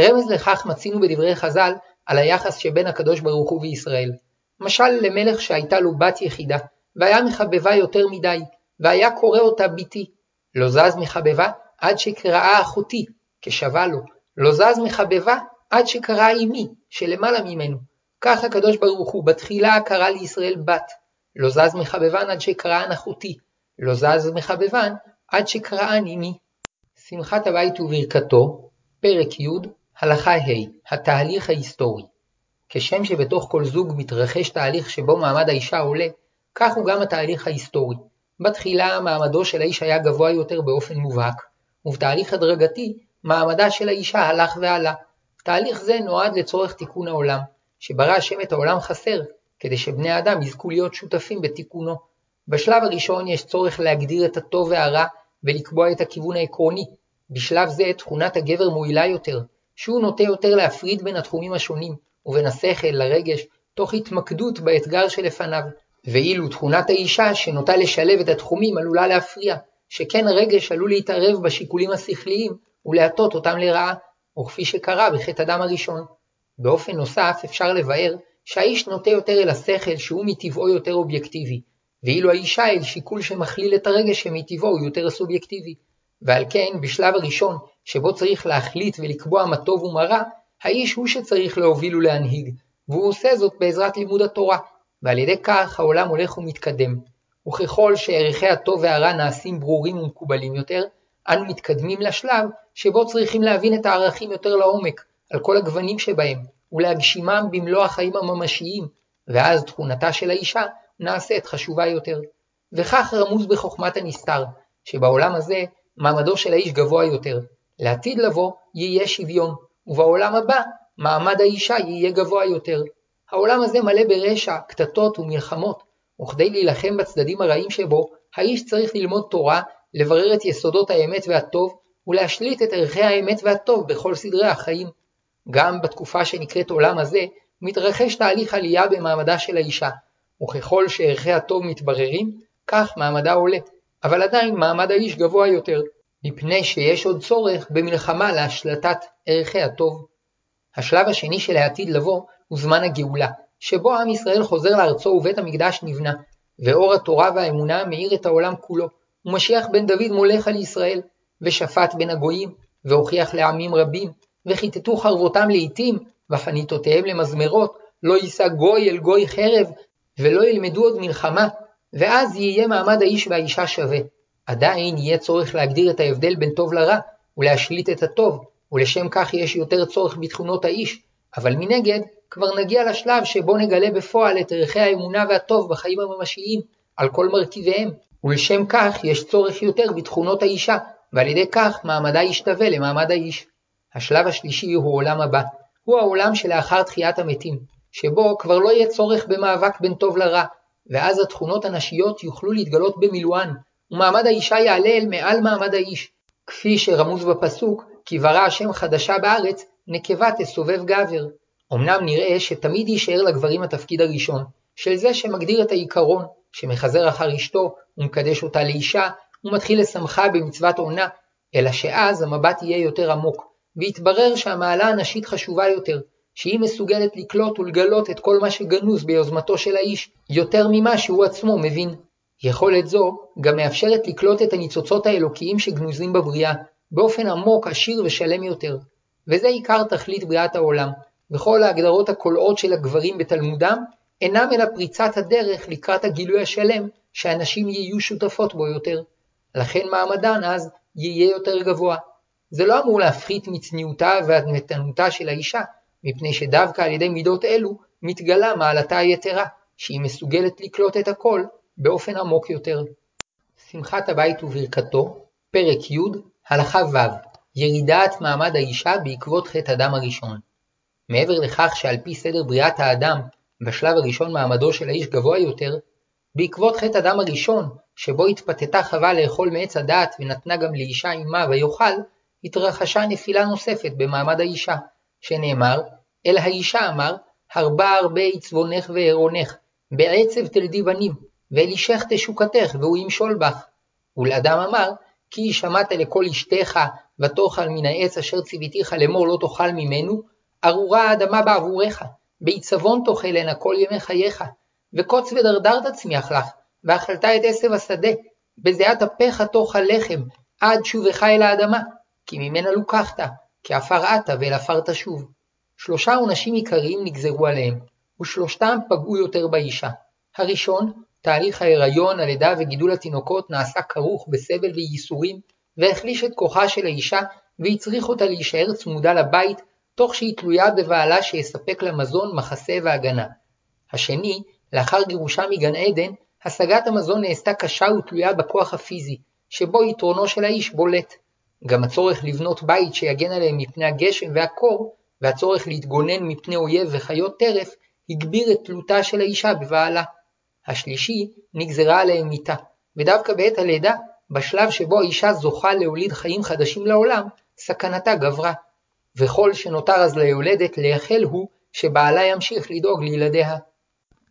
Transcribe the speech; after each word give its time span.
רמז 0.00 0.30
לכך 0.30 0.66
מצינו 0.66 1.00
בדברי 1.00 1.36
חז"ל 1.36 1.72
על 2.06 2.18
היחס 2.18 2.56
שבין 2.56 2.86
הקדוש 2.86 3.20
ברוך 3.20 3.50
הוא 3.50 3.60
וישראל. 3.60 4.10
משל 4.60 4.88
למלך 5.00 5.40
שהייתה 5.40 5.80
לו 5.80 5.98
בת 5.98 6.22
יחידה, 6.22 6.58
והיה 6.96 7.22
מחבבה 7.22 7.74
יותר 7.74 8.08
מדי, 8.10 8.40
והיה 8.80 9.10
קורא 9.10 9.38
אותה 9.38 9.68
בתי. 9.68 10.10
לא 10.54 10.68
זז 10.68 10.96
מחבבה 10.96 11.50
עד 11.78 11.98
שקראה 11.98 12.60
אחותי, 12.60 13.06
כשווה 13.42 13.86
לו. 13.86 14.00
לא 14.36 14.52
זז 14.52 14.78
מחבבה 14.84 15.38
עד 15.70 15.86
שקראה 15.86 16.32
אמי, 16.32 16.66
שלמעלה 16.90 17.42
ממנו. 17.42 17.78
כך 18.20 18.44
הקדוש 18.44 18.76
ברוך 18.76 19.10
הוא 19.10 19.24
בתחילה 19.24 19.80
קרא 19.80 20.08
לישראל 20.08 20.54
בת. 20.64 20.92
לא 21.36 21.48
זז 21.48 21.74
מחבבן 21.74 22.30
עד 22.30 22.40
שקראן 22.40 22.92
אחותי. 22.92 23.36
לא 23.82 23.94
זז 23.94 24.30
מחבבן 24.34 24.92
עד 25.28 25.48
שקראן 25.48 26.06
אמי. 26.06 26.38
שמחת 26.96 27.46
הבית 27.46 27.80
וברכתו, 27.80 28.70
פרק 29.00 29.40
י', 29.40 29.48
הלכה 30.00 30.34
ה', 30.34 30.94
התהליך 30.94 31.48
ההיסטורי. 31.50 32.02
כשם 32.68 33.04
שבתוך 33.04 33.46
כל 33.50 33.64
זוג 33.64 33.92
מתרחש 33.96 34.50
תהליך 34.50 34.90
שבו 34.90 35.16
מעמד 35.16 35.48
האישה 35.48 35.78
עולה, 35.78 36.06
כך 36.54 36.76
הוא 36.76 36.86
גם 36.86 37.02
התהליך 37.02 37.46
ההיסטורי. 37.46 37.96
בתחילה 38.40 39.00
מעמדו 39.00 39.44
של 39.44 39.60
האיש 39.60 39.82
היה 39.82 39.98
גבוה 39.98 40.30
יותר 40.30 40.60
באופן 40.60 40.94
מובהק, 40.94 41.42
ובתהליך 41.84 42.32
הדרגתי 42.32 42.98
מעמדה 43.22 43.70
של 43.70 43.88
האישה 43.88 44.18
הלך 44.18 44.58
ועלה. 44.60 44.94
תהליך 45.44 45.80
זה 45.80 45.98
נועד 46.04 46.36
לצורך 46.36 46.72
תיקון 46.72 47.08
העולם, 47.08 47.38
שברא 47.78 48.12
השם 48.12 48.40
את 48.40 48.52
העולם 48.52 48.80
חסר, 48.80 49.20
כדי 49.60 49.76
שבני 49.76 50.10
האדם 50.10 50.42
יזכו 50.42 50.70
להיות 50.70 50.94
שותפים 50.94 51.40
בתיקונו. 51.40 52.09
בשלב 52.50 52.82
הראשון 52.84 53.28
יש 53.28 53.44
צורך 53.44 53.80
להגדיר 53.80 54.24
את 54.24 54.36
הטוב 54.36 54.68
והרע 54.70 55.04
ולקבוע 55.44 55.92
את 55.92 56.00
הכיוון 56.00 56.36
העקרוני. 56.36 56.84
בשלב 57.30 57.68
זה 57.68 57.84
תכונת 57.98 58.36
הגבר 58.36 58.70
מועילה 58.70 59.06
יותר, 59.06 59.40
שהוא 59.76 60.00
נוטה 60.00 60.22
יותר 60.22 60.54
להפריד 60.54 61.02
בין 61.02 61.16
התחומים 61.16 61.52
השונים, 61.52 61.94
ובין 62.26 62.46
השכל 62.46 62.88
לרגש, 62.90 63.46
תוך 63.74 63.94
התמקדות 63.94 64.60
באתגר 64.60 65.08
שלפניו, 65.08 65.62
ואילו 66.04 66.48
תכונת 66.48 66.90
האישה 66.90 67.34
שנוטה 67.34 67.76
לשלב 67.76 68.20
את 68.20 68.28
התחומים 68.28 68.78
עלולה 68.78 69.06
להפריע, 69.06 69.56
שכן 69.88 70.28
הרגש 70.28 70.72
עלול 70.72 70.90
להתערב 70.90 71.42
בשיקולים 71.42 71.90
השכליים 71.90 72.52
ולהטות 72.86 73.34
אותם 73.34 73.58
לרעה, 73.58 73.94
וכפי 74.38 74.64
שקרה 74.64 75.10
בחטא 75.10 75.42
אדם 75.42 75.62
הראשון. 75.62 76.04
באופן 76.58 76.92
נוסף 76.92 77.40
אפשר 77.44 77.72
לבאר 77.72 78.14
שהאיש 78.44 78.88
נוטה 78.88 79.10
יותר 79.10 79.42
אל 79.42 79.48
השכל 79.48 79.96
שהוא 79.96 80.24
מטבעו 80.26 80.68
יותר 80.68 80.94
אובייקטיבי, 80.94 81.60
ואילו 82.04 82.30
האישה 82.30 82.68
אל 82.68 82.82
שיקול 82.82 83.22
שמכליל 83.22 83.74
את 83.74 83.86
הרגש 83.86 84.22
שמטבעו 84.22 84.68
הוא 84.68 84.84
יותר 84.84 85.10
סובייקטיבי. 85.10 85.74
ועל 86.22 86.44
כן, 86.50 86.68
בשלב 86.80 87.14
הראשון, 87.14 87.56
שבו 87.84 88.14
צריך 88.14 88.46
להחליט 88.46 88.96
ולקבוע 88.98 89.46
מה 89.46 89.56
טוב 89.56 89.82
ומה 89.82 90.04
רע, 90.04 90.22
האיש 90.62 90.94
הוא 90.94 91.06
שצריך 91.06 91.58
להוביל 91.58 91.96
ולהנהיג, 91.96 92.54
והוא 92.88 93.08
עושה 93.08 93.36
זאת 93.36 93.52
בעזרת 93.60 93.96
לימוד 93.96 94.22
התורה, 94.22 94.58
ועל 95.02 95.18
ידי 95.18 95.36
כך 95.42 95.80
העולם 95.80 96.08
הולך 96.08 96.38
ומתקדם. 96.38 96.96
וככל 97.48 97.96
שערכי 97.96 98.48
הטוב 98.48 98.80
והרע 98.82 99.12
נעשים 99.12 99.60
ברורים 99.60 99.98
ומקובלים 99.98 100.54
יותר, 100.54 100.82
אנו 101.28 101.44
מתקדמים 101.44 102.00
לשלב 102.00 102.48
שבו 102.74 103.06
צריכים 103.06 103.42
להבין 103.42 103.74
את 103.74 103.86
הערכים 103.86 104.32
יותר 104.32 104.56
לעומק, 104.56 105.04
על 105.32 105.40
כל 105.40 105.56
הגוונים 105.56 105.98
שבהם, 105.98 106.38
ולהגשימם 106.72 107.48
במלוא 107.50 107.84
החיים 107.84 108.16
הממשיים, 108.16 108.88
ואז 109.28 109.64
תכונתה 109.64 110.12
של 110.12 110.30
האישה 110.30 110.62
נעשית 111.00 111.46
חשובה 111.46 111.86
יותר. 111.86 112.20
וכך 112.72 113.14
רמוז 113.16 113.46
בחוכמת 113.46 113.96
הנסתר, 113.96 114.44
שבעולם 114.84 115.34
הזה 115.34 115.64
מעמדו 115.96 116.36
של 116.36 116.52
האיש 116.52 116.72
גבוה 116.72 117.04
יותר, 117.04 117.40
לעתיד 117.78 118.18
לבוא 118.18 118.52
יהיה 118.74 119.08
שוויון, 119.08 119.54
ובעולם 119.86 120.34
הבא 120.34 120.60
מעמד 120.98 121.40
האישה 121.40 121.76
יהיה 121.78 122.10
גבוה 122.10 122.44
יותר. 122.44 122.82
העולם 123.30 123.62
הזה 123.62 123.82
מלא 123.82 124.04
ברשע, 124.08 124.56
קטטות 124.68 125.18
ומלחמות, 125.18 125.82
וכדי 126.22 126.50
להילחם 126.50 126.96
בצדדים 126.96 127.40
הרעים 127.40 127.70
שבו, 127.70 128.10
האיש 128.36 128.66
צריך 128.66 128.94
ללמוד 128.94 129.26
תורה, 129.30 129.62
לברר 129.94 130.34
את 130.34 130.44
יסודות 130.44 130.90
האמת 130.90 131.24
והטוב, 131.28 131.78
ולהשליט 132.06 132.62
את 132.62 132.68
ערכי 132.72 133.02
האמת 133.02 133.40
והטוב 133.42 133.88
בכל 133.88 134.14
סדרי 134.14 134.46
החיים. 134.46 134.88
גם 135.50 135.80
בתקופה 135.82 136.24
שנקראת 136.24 136.70
עולם 136.70 136.98
הזה, 136.98 137.20
מתרחש 137.62 138.14
תהליך 138.14 138.54
עלייה 138.54 138.88
במעמדה 138.88 139.38
של 139.38 139.56
האישה, 139.56 139.88
וככל 140.42 140.88
שערכי 140.88 141.32
הטוב 141.32 141.64
מתבררים, 141.64 142.30
כך 142.66 142.92
מעמדה 142.96 143.32
עולה, 143.32 143.58
אבל 144.04 144.22
עדיין 144.22 144.54
מעמד 144.54 144.90
האיש 144.90 145.16
גבוה 145.16 145.48
יותר, 145.48 145.80
מפני 146.24 146.64
שיש 146.64 147.06
עוד 147.06 147.22
צורך 147.22 147.66
במלחמה 147.70 148.32
להשלטת 148.32 148.98
ערכי 149.26 149.62
הטוב. 149.62 150.06
השלב 150.76 151.08
השני 151.08 151.40
של 151.40 151.56
העתיד 151.56 151.90
לבוא 151.90 152.22
הוא 152.48 152.58
זמן 152.58 152.84
הגאולה, 152.84 153.28
שבו 153.60 153.94
עם 153.94 154.08
ישראל 154.08 154.42
חוזר 154.42 154.70
לארצו 154.70 155.08
ובית 155.08 155.38
המקדש 155.38 155.80
נבנה, 155.82 156.12
ואור 156.64 156.94
התורה 156.94 157.30
והאמונה 157.34 157.84
מאיר 157.84 158.14
את 158.14 158.26
העולם 158.26 158.54
כולו, 158.60 158.86
ומשיח 159.26 159.66
בן 159.72 159.86
דוד 159.86 160.10
מולך 160.10 160.48
על 160.48 160.56
ישראל, 160.56 161.00
ושפט 161.42 161.94
בין 161.94 162.10
הגויים, 162.10 162.54
והוכיח 162.84 163.34
לעמים 163.34 163.74
רבים, 163.74 164.10
וכיתתו 164.46 164.96
חרבותם 164.96 165.48
לעתים, 165.50 165.98
וחניתותיהם 166.30 167.04
למזמרות, 167.04 167.78
לא 168.02 168.14
יישא 168.14 168.48
גוי 168.48 168.90
אל 168.90 168.98
גוי 168.98 169.28
חרב, 169.28 169.66
ולא 170.20 170.44
ילמדו 170.44 170.82
עוד 170.82 170.98
מלחמה, 171.00 171.48
ואז 171.92 172.36
יהיה 172.36 172.66
מעמד 172.66 173.02
האיש 173.02 173.28
והאישה 173.28 173.66
שווה. 173.66 173.98
עדיין 174.46 174.98
יהיה 174.98 175.18
צורך 175.18 175.54
להגדיר 175.54 175.90
את 175.90 176.00
ההבדל 176.00 176.34
בין 176.34 176.50
טוב 176.50 176.72
לרע, 176.72 176.98
ולהשליט 177.38 177.90
את 177.90 178.02
הטוב, 178.02 178.44
ולשם 178.72 179.08
כך 179.10 179.34
יש 179.34 179.56
יותר 179.56 179.84
צורך 179.84 180.16
בתכונות 180.20 180.64
האיש, 180.64 181.02
אבל 181.36 181.56
מנגד, 181.56 182.00
כבר 182.30 182.58
נגיע 182.58 182.90
לשלב 182.90 183.24
שבו 183.24 183.56
נגלה 183.56 183.90
בפועל 183.90 184.38
את 184.40 184.52
ערכי 184.52 184.80
האמונה 184.80 185.24
והטוב 185.28 185.70
בחיים 185.70 186.00
הממשיים, 186.00 186.60
על 186.96 187.08
כל 187.08 187.28
מרכיביהם, 187.28 187.90
ולשם 188.24 188.66
כך 188.68 189.04
יש 189.04 189.24
צורך 189.24 189.62
יותר 189.62 189.92
בתכונות 189.96 190.42
האישה, 190.42 190.76
ועל 191.12 191.26
ידי 191.26 191.46
כך 191.52 191.80
מעמדה 191.84 192.22
ישתווה 192.22 192.68
למעמד 192.68 193.10
האיש. 193.10 193.46
השלב 193.94 194.26
השלישי 194.26 194.72
הוא 194.72 194.94
עולם 194.94 195.20
הבא, 195.20 195.42
הוא 195.84 195.98
העולם 195.98 196.34
שלאחר 196.34 196.82
תחיית 196.82 197.18
המתים, 197.18 197.58
שבו 197.92 198.38
כבר 198.38 198.58
לא 198.58 198.72
יהיה 198.72 198.88
צורך 198.88 199.26
במאבק 199.28 199.80
בין 199.80 199.94
טוב 199.94 200.16
לרע, 200.16 200.44
ואז 200.90 201.20
התכונות 201.20 201.64
הנשיות 201.64 202.24
יוכלו 202.24 202.52
להתגלות 202.52 203.00
במילואן, 203.00 203.52
ומעמד 203.90 204.26
האישה 204.26 204.58
יעלה 204.58 204.88
אל 204.88 205.06
מעל 205.06 205.40
מעמד 205.40 205.74
האיש, 205.74 206.12
כפי 206.46 206.78
שרמוז 206.78 207.24
בפסוק, 207.24 207.84
כי 208.04 208.18
ברא 208.18 208.38
השם 208.38 208.72
חדשה 208.72 209.18
בארץ, 209.18 209.64
נקבה 209.88 210.28
תסובב 210.38 210.84
גבר. 210.84 211.26
אמנם 211.72 212.04
נראה 212.04 212.40
שתמיד 212.40 212.88
יישאר 212.88 213.22
לגברים 213.22 213.62
התפקיד 213.62 214.00
הראשון, 214.00 214.44
של 214.76 214.96
זה 214.96 215.14
שמגדיר 215.14 215.62
את 215.62 215.70
העיקרון, 215.70 216.24
שמחזר 216.52 217.08
אחר 217.08 217.36
אשתו, 217.36 217.74
ומקדש 217.98 218.42
אותה 218.42 218.64
לאישה, 218.64 219.08
ומתחיל 219.44 219.80
לשמחה 219.80 220.28
במצוות 220.28 220.78
עונה, 220.78 221.08
אלא 221.54 221.72
שאז 221.72 222.22
המבט 222.22 222.62
יהיה 222.62 222.78
יותר 222.78 223.12
עמוק, 223.12 223.46
והתברר 223.76 224.36
שהמעלה 224.36 224.88
הנשית 224.88 225.26
חשובה 225.26 225.68
יותר, 225.68 226.00
שהיא 226.40 226.60
מסוגלת 226.60 227.16
לקלוט 227.16 227.58
ולגלות 227.58 228.10
את 228.10 228.20
כל 228.20 228.38
מה 228.40 228.50
שגנוז 228.50 229.04
ביוזמתו 229.04 229.58
של 229.58 229.76
האיש, 229.76 230.10
יותר 230.30 230.68
ממה 230.70 230.98
שהוא 230.98 231.24
עצמו 231.24 231.58
מבין. 231.58 231.94
יכולת 232.42 232.86
זו 232.86 233.18
גם 233.40 233.56
מאפשרת 233.56 234.06
לקלוט 234.06 234.42
את 234.42 234.52
הניצוצות 234.52 235.06
האלוקיים 235.06 235.58
שגנוזים 235.58 236.12
בבריאה, 236.12 236.52
באופן 236.90 237.26
עמוק, 237.26 237.66
עשיר 237.66 238.02
ושלם 238.04 238.42
יותר. 238.42 238.78
וזה 239.28 239.48
עיקר 239.48 239.82
תכלית 239.82 240.24
בריאת 240.24 240.56
העולם, 240.56 240.88
וכל 241.30 241.62
ההגדרות 241.62 242.08
הקולעות 242.08 242.58
של 242.58 242.72
הגברים 242.72 243.18
בתלמודם 243.18 243.84
אינם 244.20 244.48
אלא 244.52 244.64
פריצת 244.74 245.16
הדרך 245.16 245.68
לקראת 245.68 246.04
הגילוי 246.04 246.42
השלם 246.42 246.88
שהנשים 247.12 247.68
יהיו 247.68 248.00
שותפות 248.00 248.54
בו 248.54 248.66
יותר. 248.66 249.02
לכן 249.54 249.86
מעמדן 249.90 250.44
אז 250.44 250.70
יהיה 250.96 251.30
יותר 251.30 251.62
גבוה. 251.62 251.96
זה 252.50 252.66
לא 252.66 252.82
אמור 252.82 253.00
להפחית 253.00 253.48
מצניעותה 253.48 254.12
ועדנתנותה 254.26 255.10
של 255.10 255.28
האישה, 255.28 255.60
מפני 256.04 256.32
שדווקא 256.32 256.82
על 256.82 256.92
ידי 256.92 257.08
מידות 257.08 257.44
אלו 257.44 257.78
מתגלה 258.02 258.56
מעלתה 258.56 258.98
היתרה, 258.98 259.46
שהיא 259.76 260.00
מסוגלת 260.00 260.60
לקלוט 260.60 260.96
את 260.96 261.08
הכל 261.08 261.42
באופן 261.78 262.16
עמוק 262.16 262.50
יותר. 262.50 262.82
שמחת 263.70 264.08
הבית 264.08 264.42
וברכתו, 264.42 265.24
פרק 265.50 265.90
י', 265.90 265.98
הלכה 266.48 266.78
ו', 266.92 266.96
ירידת 267.56 268.14
מעמד 268.20 268.56
האישה 268.56 268.94
בעקבות 269.04 269.48
חטא 269.48 269.72
אדם 269.72 269.94
הראשון. 269.94 270.38
מעבר 271.08 271.38
לכך 271.38 271.72
שעל 271.76 271.96
פי 272.04 272.14
סדר 272.14 272.42
בריאת 272.42 272.80
האדם, 272.80 273.20
בשלב 273.66 273.96
הראשון 273.96 274.32
מעמדו 274.32 274.72
של 274.72 274.88
האיש 274.88 275.06
גבוה 275.06 275.38
יותר, 275.38 275.78
בעקבות 276.34 276.76
חטא 276.76 276.98
אדם 276.98 277.20
הראשון, 277.20 277.68
שבו 277.96 278.26
התפתתה 278.26 278.82
חווה 278.82 279.12
לאכול 279.12 279.50
מעץ 279.50 279.76
הדעת 279.76 280.14
ונתנה 280.20 280.56
גם 280.56 280.74
לאישה 280.74 281.10
עמה 281.10 281.46
ויאכל, 281.50 281.92
התרחשה 282.44 283.06
נפילה 283.08 283.44
נוספת 283.44 283.92
במעמד 283.96 284.40
האישה, 284.40 284.76
שנאמר, 285.20 285.82
אל 286.26 286.38
האישה 286.38 286.88
אמר, 286.88 287.16
הרבה 287.54 287.90
הרבה 287.90 288.22
עצבונך 288.22 288.90
ועירונך, 288.94 289.56
בעצב 289.90 290.46
תלדי 290.46 290.82
בנים, 290.82 291.12
ואל 291.50 291.66
אישך 291.66 292.02
תשוקתך, 292.08 292.76
והוא 292.80 292.96
ימשול 292.96 293.34
בך. 293.34 293.66
ולאדם 294.16 294.58
אמר, 294.58 294.90
כי 295.30 295.52
שמעת 295.52 295.92
לכל 295.92 296.24
אשתך, 296.30 296.80
ותאכל 297.20 297.68
מן 297.68 297.86
העץ 297.86 298.18
אשר 298.18 298.40
ציוויתיך 298.40 298.92
לאמור 298.92 299.28
לא 299.28 299.38
תאכל 299.40 299.72
ממנו, 299.72 300.22
ארורה 300.64 301.10
האדמה 301.10 301.42
בעבורך, 301.42 302.02
בעיצבון 302.40 303.02
תאכלנה 303.04 303.54
כל 303.54 303.74
ימי 303.78 304.00
חייך, 304.00 304.44
וקוץ 304.94 305.32
ודרדר 305.32 305.90
תצמיח 305.90 306.32
לך, 306.32 306.44
ואכלת 306.84 307.24
את 307.24 307.40
עשב 307.44 307.72
השדה, 307.72 308.08
בזיעת 308.58 309.02
אפיך 309.02 309.42
תאכל 309.42 309.80
לחם, 309.80 310.22
עד 310.60 310.84
שובך 310.84 311.22
אל 311.22 311.42
האדמה, 311.42 311.80
כי 312.26 312.38
ממנה 312.38 312.70
לוקחת, 312.70 313.20
כי 313.62 313.74
עפר 313.74 314.06
עתה 314.06 314.34
ואל 314.40 314.52
עפר 314.52 314.80
תשוב. 314.80 315.30
שלושה 315.76 316.14
עונשים 316.14 316.54
עיקריים 316.54 317.04
נגזרו 317.04 317.46
עליהם, 317.46 317.78
ושלושתם 318.20 318.78
פגעו 318.88 319.16
יותר 319.16 319.46
באישה. 319.46 319.88
הראשון, 320.36 320.92
תהליך 321.22 321.62
ההיריון, 321.62 322.20
הלידה 322.20 322.54
וגידול 322.58 322.92
התינוקות 322.92 323.50
נעשה 323.50 323.82
כרוך 323.82 324.28
בסבל 324.28 324.70
וייסורים, 324.74 325.40
והחליש 325.76 326.24
את 326.24 326.30
כוחה 326.34 326.68
של 326.68 326.86
האישה, 326.86 327.20
והצריך 327.58 328.08
אותה 328.08 328.24
להישאר 328.24 328.72
צמודה 328.72 329.12
לבית, 329.12 329.62
תוך 329.94 330.14
שהיא 330.14 330.36
תלויה 330.36 330.70
בבעלה 330.70 331.22
שיספק 331.22 331.82
לה 331.82 331.92
מזון, 331.92 332.36
מחסה 332.36 332.78
והגנה. 332.84 333.26
השני, 333.92 334.42
לאחר 334.72 335.02
גירושה 335.08 335.42
מגן 335.50 335.74
עדן, 335.74 336.12
השגת 336.44 336.86
המזון 336.86 337.20
נעשתה 337.20 337.54
קשה 337.54 337.86
ותלויה 337.98 338.32
בכוח 338.32 338.74
הפיזי, 338.74 339.18
שבו 339.48 339.84
יתרונו 339.84 340.28
של 340.28 340.44
האיש 340.44 340.70
בולט. 340.70 341.14
גם 341.66 341.84
הצורך 341.84 342.24
לבנות 342.24 342.62
בית 342.62 342.94
שיגן 342.94 343.32
עליהם 343.32 343.58
מפני 343.58 343.84
הגשם 343.84 344.26
והקור, 344.34 344.94
והצורך 345.20 345.68
להתגונן 345.68 346.22
מפני 346.22 346.56
אויב 346.56 346.88
וחיות 346.90 347.38
טרף, 347.38 347.74
הגביר 348.10 348.52
את 348.52 348.58
תלותה 348.64 349.02
של 349.02 349.20
האישה 349.20 349.54
בבעלה. 349.54 350.02
השלישי, 350.66 351.30
נגזרה 351.54 352.00
עליהם 352.00 352.28
מיתה, 352.28 352.54
ודווקא 352.96 353.32
בעת 353.34 353.58
הלידה, 353.58 353.94
בשלב 354.30 354.70
שבו 354.70 355.00
האישה 355.00 355.32
זוכה 355.32 355.74
להוליד 355.74 356.12
חיים 356.12 356.42
חדשים 356.42 356.86
לעולם, 356.86 357.22
סכנתה 357.58 358.14
גברה. 358.14 358.52
וכל 359.16 359.54
שנותר 359.54 359.92
אז 359.92 360.16
ליולדת 360.16 360.78
לייחל 360.78 361.22
הוא 361.22 361.48
שבעלה 361.72 362.24
ימשיך 362.24 362.70
לדאוג 362.70 363.02
לילדיה. 363.02 363.56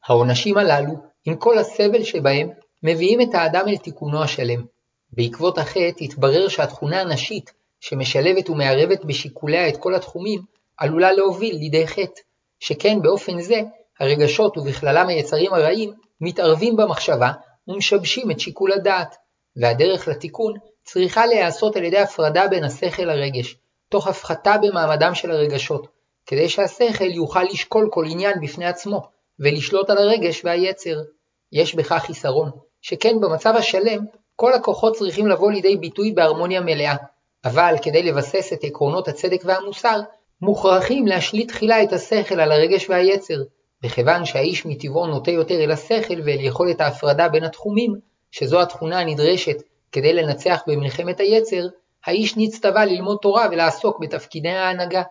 העונשים 0.06 0.58
הללו, 0.58 0.94
עם 1.26 1.36
כל 1.36 1.58
הסבל 1.58 2.04
שבהם, 2.04 2.50
מביאים 2.84 3.22
את 3.22 3.36
האדם 3.36 3.68
אל 3.68 3.78
תיקונו 3.78 4.24
השלם. 4.24 4.66
בעקבות 5.12 5.58
החטא 5.58 6.04
התברר 6.04 6.48
שהתכונה 6.48 7.02
הנשית, 7.02 7.54
שמשלבת 7.80 8.50
ומערבת 8.50 9.06
בשיקוליה 9.06 9.70
את 9.70 9.78
כל 9.78 9.96
התחומים, 9.96 10.42
עלולה 10.78 11.12
להוביל 11.12 11.56
לידי 11.56 11.88
חטא, 11.88 12.22
שכן 12.60 13.02
באופן 13.02 13.42
זה, 13.42 13.62
הרגשות 14.00 14.58
ובכללם 14.58 15.08
היצרים 15.08 15.54
הרעים, 15.54 15.94
מתערבים 16.22 16.76
במחשבה 16.76 17.32
ומשבשים 17.68 18.32
את 18.32 18.40
שיקול 18.40 18.72
הדעת, 18.72 19.16
והדרך 19.56 20.08
לתיקון 20.08 20.54
צריכה 20.84 21.26
להיעשות 21.26 21.76
על 21.76 21.84
ידי 21.84 22.00
הפרדה 22.00 22.48
בין 22.48 22.64
השכל 22.64 23.04
לרגש, 23.04 23.56
תוך 23.90 24.08
הפחתה 24.08 24.56
במעמדם 24.62 25.16
של 25.16 25.32
הרגשות, 25.32 25.88
כדי 26.26 26.50
שהשכל 26.50 27.12
יוכל 27.12 27.44
לשקול 27.44 27.90
כל 27.92 28.06
עניין 28.10 28.42
בפני 28.42 28.66
עצמו, 28.66 29.02
ולשלוט 29.40 29.90
על 29.90 29.98
הרגש 29.98 30.42
והיצר. 30.46 31.02
יש 31.52 31.76
בכך 31.76 32.04
חיסרון, 32.06 32.52
שכן 32.82 33.20
במצב 33.22 33.54
השלם, 33.56 34.06
כל 34.40 34.54
הכוחות 34.54 34.96
צריכים 34.96 35.28
לבוא 35.28 35.52
לידי 35.52 35.78
ביטוי 35.78 36.12
בהרמוניה 36.12 36.62
מלאה, 36.62 36.96
אבל 37.46 37.76
כדי 37.82 38.04
לבסס 38.04 38.54
את 38.54 38.64
עקרונות 38.64 39.08
הצדק 39.08 39.42
והמוסר, 39.46 40.00
מוכרחים 40.42 41.08
להשליט 41.08 41.48
תחילה 41.48 41.84
את 41.84 41.94
השכל 41.94 42.40
על 42.40 42.52
הרגש 42.52 42.90
והיצר, 42.90 43.38
וכיוון 43.84 44.26
שהאיש 44.26 44.66
מטבעו 44.66 45.08
נוטה 45.08 45.32
יותר 45.32 45.64
אל 45.64 45.72
השכל 45.72 46.22
ואל 46.26 46.40
יכולת 46.40 46.82
ההפרדה 46.82 47.30
בין 47.30 47.44
התחומים, 47.44 47.96
שזו 48.32 48.62
התכונה 48.62 49.00
הנדרשת 49.00 49.58
כדי 49.92 50.14
לנצח 50.14 50.64
במלחמת 50.68 51.20
היצר, 51.20 51.68
האיש 52.06 52.38
נצטווה 52.38 52.86
ללמוד 52.86 53.18
תורה 53.22 53.48
ולעסוק 53.52 54.00
בתפקידי 54.00 54.50
ההנהגה. 54.50 55.04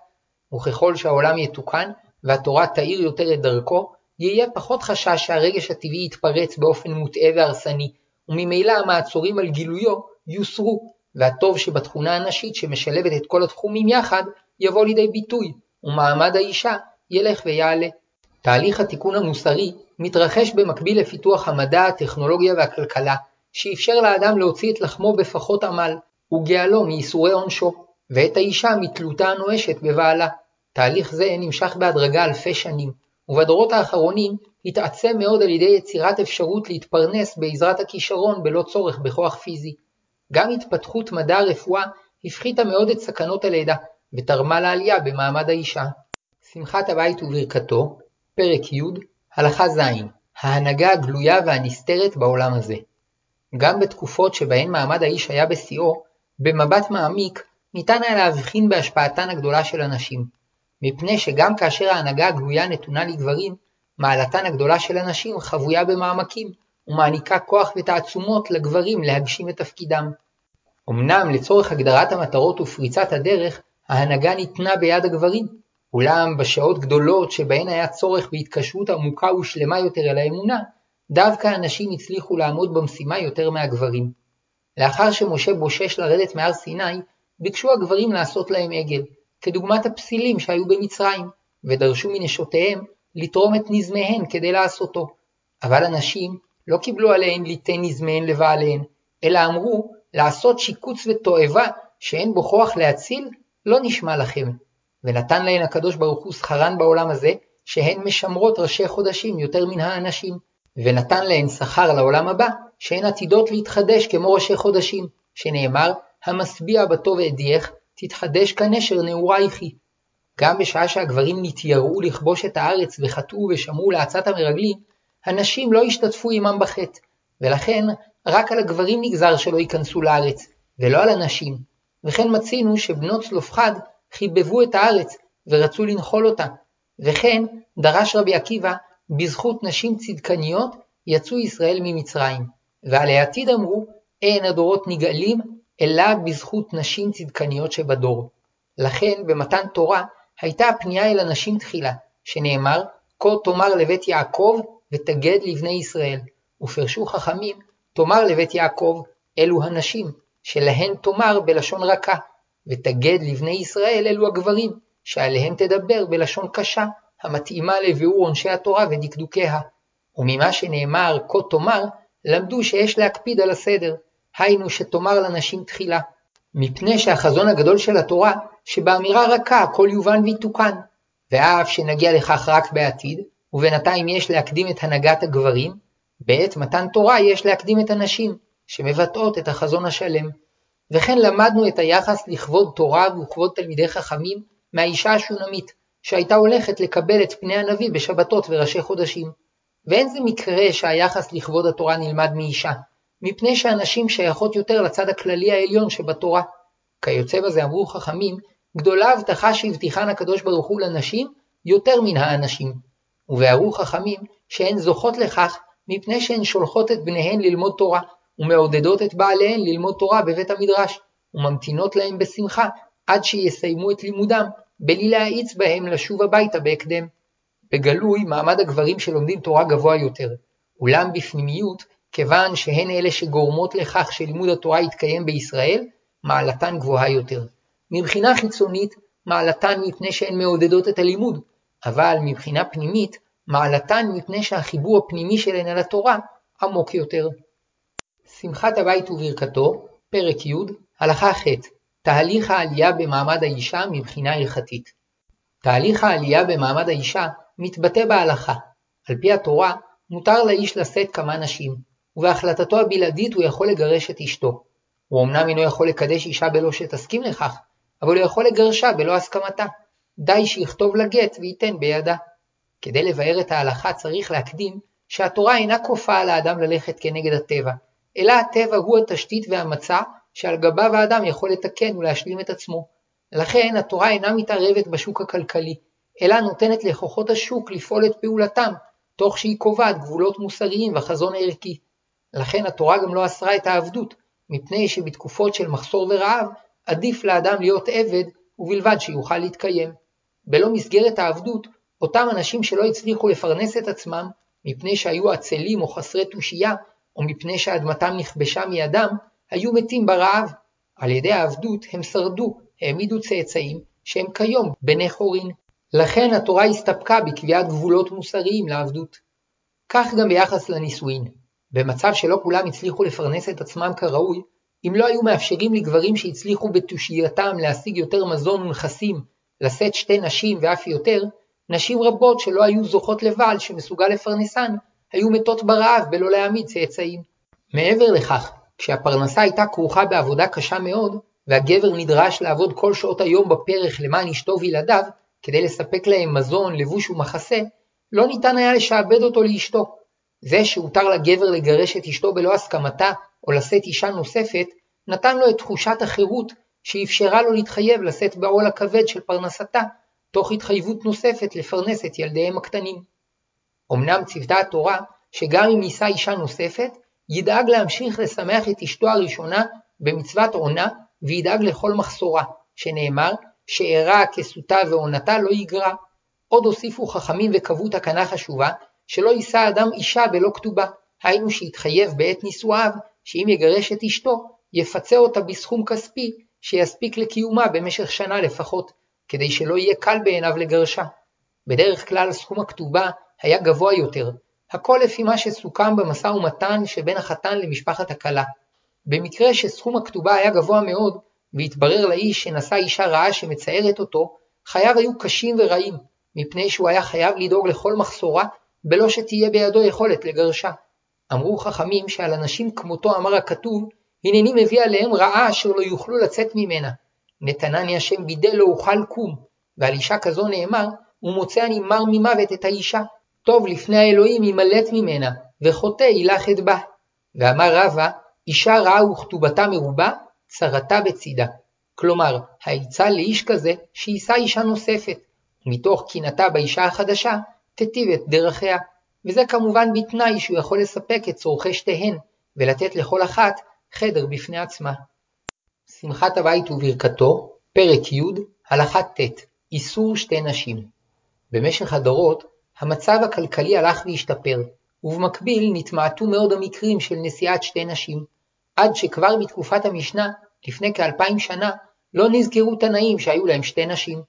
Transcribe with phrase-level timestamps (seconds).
[0.55, 1.91] וככל שהעולם יתוקן,
[2.25, 7.93] והתורה תאיר יותר את דרכו, יהיה פחות חשש שהרגש הטבעי יתפרץ באופן מוטעה והרסני,
[8.29, 9.95] וממילא המעצורים על גילויו
[10.29, 14.23] יוסרו, והטוב שבתכונה הנשית שמשלבת את כל התחומים יחד,
[14.61, 15.53] יבוא לידי ביטוי,
[15.85, 16.77] ומעמד האישה
[17.11, 17.89] ילך ויעלה.
[18.43, 23.15] תהליך התיקון המוסרי מתרחש במקביל לפיתוח המדע, הטכנולוגיה והכלכלה,
[23.53, 25.97] שאפשר לאדם להוציא את לחמו בפחות עמל,
[26.33, 27.73] וגאלו מייסורי עונשו,
[28.11, 30.29] ואת האישה מתלותה הנואשת בבעלה.
[30.73, 32.93] תהליך זה נמשך בהדרגה אלפי שנים,
[33.29, 39.75] ובדורות האחרונים התעצם מאוד על ידי יצירת אפשרות להתפרנס בעזרת הכישרון בלא צורך בכוח פיזי.
[40.33, 41.83] גם התפתחות מדע הרפואה
[42.25, 43.75] הפחיתה מאוד את סכנות הלידה,
[44.13, 45.85] ותרמה לעלייה במעמד האישה.
[46.53, 47.99] שמחת הבית וברכתו,
[48.35, 48.83] פרק י',
[49.35, 49.79] הלכה ז',
[50.41, 52.75] ההנהגה הגלויה והנסתרת בעולם הזה.
[53.57, 56.03] גם בתקופות שבהן מעמד האיש היה בשיאו,
[56.39, 57.43] במבט מעמיק
[57.75, 60.38] ניתן היה להבחין בהשפעתן הגדולה של הנשים,
[60.83, 63.55] מפני שגם כאשר ההנהגה הגלויה נתונה לגברים,
[63.99, 66.53] מעלתן הגדולה של הנשים חבויה במעמקים,
[66.89, 70.11] ומעניקה כוח ותעצומות לגברים להגשים את תפקידם.
[70.91, 75.47] אמנם לצורך הגדרת המטרות ופריצת הדרך, ההנהגה ניתנה ביד הגברים,
[75.95, 80.59] אולם בשעות גדולות שבהן היה צורך בהתקשרות עמוקה ושלמה יותר אל האמונה,
[81.11, 84.13] דווקא הנשים הצליחו לעמוד במשימה יותר מהגברים.
[84.77, 87.01] לאחר שמשה בושש לרדת מהר סיני,
[87.41, 89.03] ביקשו הגברים לעשות להם עגל,
[89.41, 91.29] כדוגמת הפסילים שהיו במצרים,
[91.65, 95.07] ודרשו מנשותיהם לתרום את נזמיהן כדי לעשותו.
[95.63, 98.83] אבל הנשים לא קיבלו עליהן ליתן נזמיהן לבעליהן,
[99.25, 101.67] אלא אמרו לעשות שיקוץ ותועבה
[102.01, 103.29] שאין בו כוח להציל,
[103.67, 104.51] לא נשמע לכם.
[105.05, 107.33] ונתן להן הקדוש ברוך הוא שכרן בעולם הזה,
[107.65, 110.39] שהן משמרות ראשי חודשים יותר מן האנשים.
[110.77, 112.49] ונתן להן שכר לעולם הבא,
[112.79, 115.93] שהן עתידות להתחדש כמו ראשי חודשים, שנאמר,
[116.25, 119.73] המשביע בטוב אדיח, תתחדש כנשר נעורייך היא.
[120.41, 124.79] גם בשעה שהגברים נתייראו לכבוש את הארץ וחטאו ושמעו לעצת המרגלים,
[125.27, 127.01] הנשים לא השתתפו עמם בחטא,
[127.41, 127.85] ולכן
[128.27, 130.47] רק על הגברים נגזר שלא ייכנסו לארץ,
[130.79, 131.57] ולא על הנשים.
[132.05, 133.73] וכן מצינו שבנות צלופחד
[134.13, 136.47] חיבבו את הארץ, ורצו לנחול אותה.
[137.01, 137.43] וכן
[137.79, 138.75] דרש רבי עקיבא,
[139.11, 142.43] בזכות נשים צדקניות יצאו ישראל ממצרים.
[142.83, 143.87] ועל העתיד אמרו,
[144.23, 148.31] אין הדורות נגאלים, אלא בזכות נשים צדקניות שבדור.
[148.79, 150.05] לכן במתן תורה
[150.41, 151.93] הייתה הפנייה אל הנשים תחילה,
[152.25, 152.83] שנאמר,
[153.21, 154.61] כה תאמר לבית יעקב
[154.93, 156.21] ותגד לבני ישראל.
[156.63, 157.57] ופרשו חכמים,
[157.93, 159.03] תאמר לבית יעקב,
[159.39, 160.07] אלו הנשים,
[160.43, 162.15] שלהן תאמר בלשון רכה,
[162.67, 164.73] ותגד לבני ישראל אלו הגברים,
[165.05, 166.87] שעליהם תדבר בלשון קשה,
[167.23, 169.61] המתאימה לביאור עונשי התורה ודקדוקיה.
[170.17, 171.85] וממה שנאמר כה תאמר,
[172.25, 173.95] למדו שיש להקפיד על הסדר,
[174.39, 176.01] היינו שתאמר לנשים תחילה.
[176.55, 178.33] מפני שהחזון הגדול של התורה,
[178.65, 180.75] שבאמירה רכה הכל יובן ויתוקן,
[181.33, 183.21] ואף שנגיע לכך רק בעתיד,
[183.53, 185.73] ובינתיים יש להקדים את הנהגת הגברים,
[186.21, 190.29] בעת מתן תורה יש להקדים את הנשים, שמבטאות את החזון השלם.
[190.91, 195.73] וכן למדנו את היחס לכבוד תורה וכבוד תלמידי חכמים מהאישה השונמית,
[196.03, 199.31] שהייתה הולכת לקבל את פני הנביא בשבתות וראשי חודשים.
[199.87, 202.73] ואין זה מקרה שהיחס לכבוד התורה נלמד מאישה,
[203.23, 206.43] מפני שהנשים שייכות יותר לצד הכללי העליון שבתורה.
[207.03, 208.37] כיוצא בזה אמרו חכמים,
[208.77, 211.29] גדולה הבטחה שהבטיחן הקדוש ברוך הוא לנשים
[211.65, 212.73] יותר מן האנשים.
[213.29, 218.01] ובהרו חכמים שהן זוכות לכך מפני שהן שולחות את בניהן ללמוד תורה,
[218.39, 221.01] ומעודדות את בעליהן ללמוד תורה בבית המדרש,
[221.35, 222.69] וממתינות להם בשמחה
[223.07, 224.47] עד שיסיימו את לימודם,
[224.81, 227.07] בלי להאיץ בהם לשוב הביתה בהקדם.
[227.73, 230.29] בגלוי מעמד הגברים שלומדים תורה גבוה יותר,
[230.81, 231.85] אולם בפנימיות,
[232.19, 235.85] כיוון שהן אלה שגורמות לכך שלימוד התורה יתקיים בישראל,
[236.25, 237.47] מעלתן גבוהה יותר.
[237.91, 238.95] מבחינה חיצונית,
[239.27, 241.41] מעלתן מפני שהן מעודדות את הלימוד,
[241.87, 246.19] אבל מבחינה פנימית, מעלתן מפני שהחיבור הפנימי שלהן על התורה
[246.63, 247.29] עמוק יותר.
[248.41, 250.55] שמחת הבית וברכתו, פרק י',
[251.01, 251.45] הלכה ח'
[252.03, 254.93] תהליך העלייה במעמד האישה מבחינה הלכתית.
[255.63, 257.27] תהליך העלייה במעמד האישה
[257.59, 258.55] מתבטא בהלכה.
[259.09, 259.75] על פי התורה,
[260.11, 261.88] מותר לאיש לשאת כמה נשים,
[262.19, 264.63] ובהחלטתו הבלעדית הוא יכול לגרש את אשתו.
[265.09, 267.57] הוא אמנם אינו יכול לקדש אישה בלא שתסכים לכך,
[268.03, 269.67] אבל הוא יכול לגרשה בלא הסכמתה.
[270.19, 272.17] די שיכתוב לה גט וייתן בידה.
[272.83, 274.79] כדי לבאר את ההלכה צריך להקדים
[275.09, 277.73] שהתורה אינה כופה על האדם ללכת כנגד הטבע,
[278.19, 280.01] אלא הטבע הוא התשתית והמצע
[280.35, 282.87] שעל גביו האדם יכול לתקן ולהשלים את עצמו.
[283.33, 285.75] לכן התורה אינה מתערבת בשוק הכלכלי,
[286.23, 288.73] אלא נותנת לכוחות השוק לפעול את פעולתם,
[289.17, 291.79] תוך שהיא קובעת גבולות מוסריים וחזון ערכי.
[292.35, 294.15] לכן התורה גם לא אסרה את העבדות,
[294.51, 296.47] מפני שבתקופות של מחסור ורעב,
[296.87, 298.25] עדיף לאדם להיות עבד,
[298.59, 299.93] ובלבד שיוכל להתקיים.
[300.45, 301.67] בלא מסגרת העבדות,
[302.01, 304.29] אותם אנשים שלא הצליחו לפרנס את עצמם,
[304.65, 306.75] מפני שהיו עצלים או חסרי תושייה,
[307.17, 309.09] או מפני שאדמתם נכבשה מידם,
[309.51, 310.53] היו מתים ברעב.
[310.97, 315.51] על ידי העבדות הם שרדו, העמידו צאצאים, שהם כיום בני חורין.
[315.93, 319.17] לכן התורה הסתפקה בקביעת גבולות מוסריים לעבדות.
[319.89, 321.25] כך גם ביחס לנישואין.
[321.73, 324.43] במצב שלא כולם הצליחו לפרנס את עצמם כראוי,
[324.85, 329.21] אם לא היו מאפשרים לגברים שהצליחו בתושייתם להשיג יותר מזון ונכסים,
[329.61, 331.23] לשאת שתי נשים ואף יותר,
[331.71, 334.75] נשים רבות שלא היו זוכות לבעל שמסוגל לפרנסן,
[335.13, 337.23] היו מתות ברעב בלא להעמיד צאצאים.
[337.75, 344.01] מעבר לכך, כשהפרנסה הייתה כרוכה בעבודה קשה מאוד, והגבר נדרש לעבוד כל שעות היום בפרך
[344.01, 345.03] למען אשתו וילדיו,
[345.43, 347.61] כדי לספק להם מזון, לבוש ומחסה,
[348.13, 349.98] לא ניתן היה לשעבד אותו לאשתו.
[350.41, 353.13] זה שהותר לגבר לגרש את אשתו בלא הסכמתה,
[353.47, 354.67] או לשאת אישה נוספת,
[355.09, 359.83] נתן לו את תחושת החירות שאפשרה לו להתחייב לשאת בעול הכבד של פרנסתה,
[360.31, 363.03] תוך התחייבות נוספת לפרנס את ילדיהם הקטנים.
[363.93, 364.99] אמנם ציוותה התורה
[365.33, 366.91] שגם אם יישא אישה נוספת,
[367.29, 369.65] ידאג להמשיך לשמח את אשתו הראשונה
[370.01, 370.89] במצוות עונה,
[371.23, 372.45] וידאג לכל מחסורה,
[372.77, 373.33] שנאמר,
[373.67, 375.95] שאירע כסותה ועונתה לא יגרע.
[376.49, 378.71] עוד הוסיפו חכמים וקבעו תקנה חשובה,
[379.09, 380.87] שלא יישא אדם אישה בלא כתובה,
[381.23, 382.91] היינו שיתחייב בעת נישואיו,
[383.25, 388.93] שאם יגרש את אשתו, יפצה אותה בסכום כספי, שיספיק לקיומה במשך שנה לפחות,
[389.29, 391.05] כדי שלא יהיה קל בעיניו לגרשה.
[391.67, 393.11] בדרך כלל סכום הכתובה
[393.43, 394.31] היה גבוה יותר,
[394.73, 398.45] הכל לפי מה שסוכם במשא ומתן שבין החתן למשפחת הכלה.
[399.07, 401.19] במקרה שסכום הכתובה היה גבוה מאוד,
[401.55, 405.95] והתברר לאיש שנשא אישה רעה שמצערת אותו, חייו היו קשים ורעים,
[406.37, 408.45] מפני שהוא היה חייב לדאוג לכל מחסורה,
[408.85, 410.71] בלא שתהיה בידו יכולת לגרשה.
[411.33, 413.89] אמרו חכמים שעל אנשים כמותו אמר הכתוב,
[414.25, 416.91] הנני מביא עליהם רעה אשר לא יוכלו לצאת ממנה.
[417.41, 419.37] נתנני השם בידי לא אוכל קום,
[419.79, 420.87] ועל אישה כזו נאמר,
[421.23, 423.03] ומוצא אני מר ממוות את האישה.
[423.43, 425.31] טוב לפני האלוהים ימלט ממנה,
[425.63, 426.79] וחוטא יילך את בה.
[427.35, 428.11] ואמר רבא,
[428.47, 430.11] אישה רעה וכתובתה מרובה,
[430.49, 431.47] צרתה בצידה.
[431.95, 435.19] כלומר, העצה לאיש כזה, שיישא אישה נוספת,
[435.67, 437.37] ומתוך קינתה באישה החדשה,
[437.79, 438.79] תיטיב את דרכיה.
[439.25, 442.19] וזה כמובן בתנאי שהוא יכול לספק את צורכי שתיהן,
[442.57, 443.61] ולתת לכל אחת
[443.93, 444.93] חדר בפני עצמה.
[446.01, 448.23] שמחת הבית וברכתו, פרק י',
[448.71, 449.21] הלכה ט',
[449.73, 450.85] איסור שתי נשים.
[451.53, 452.45] במשך הדורות,
[452.79, 454.63] המצב הכלכלי הלך והשתפר,
[455.05, 458.25] ובמקביל נתמעטו מאוד המקרים של נשיאת שתי נשים,
[458.77, 460.29] עד שכבר בתקופת המשנה,
[460.69, 461.71] לפני כאלפיים שנה,
[462.15, 464.23] לא נזכרו תנאים שהיו להם שתי נשים.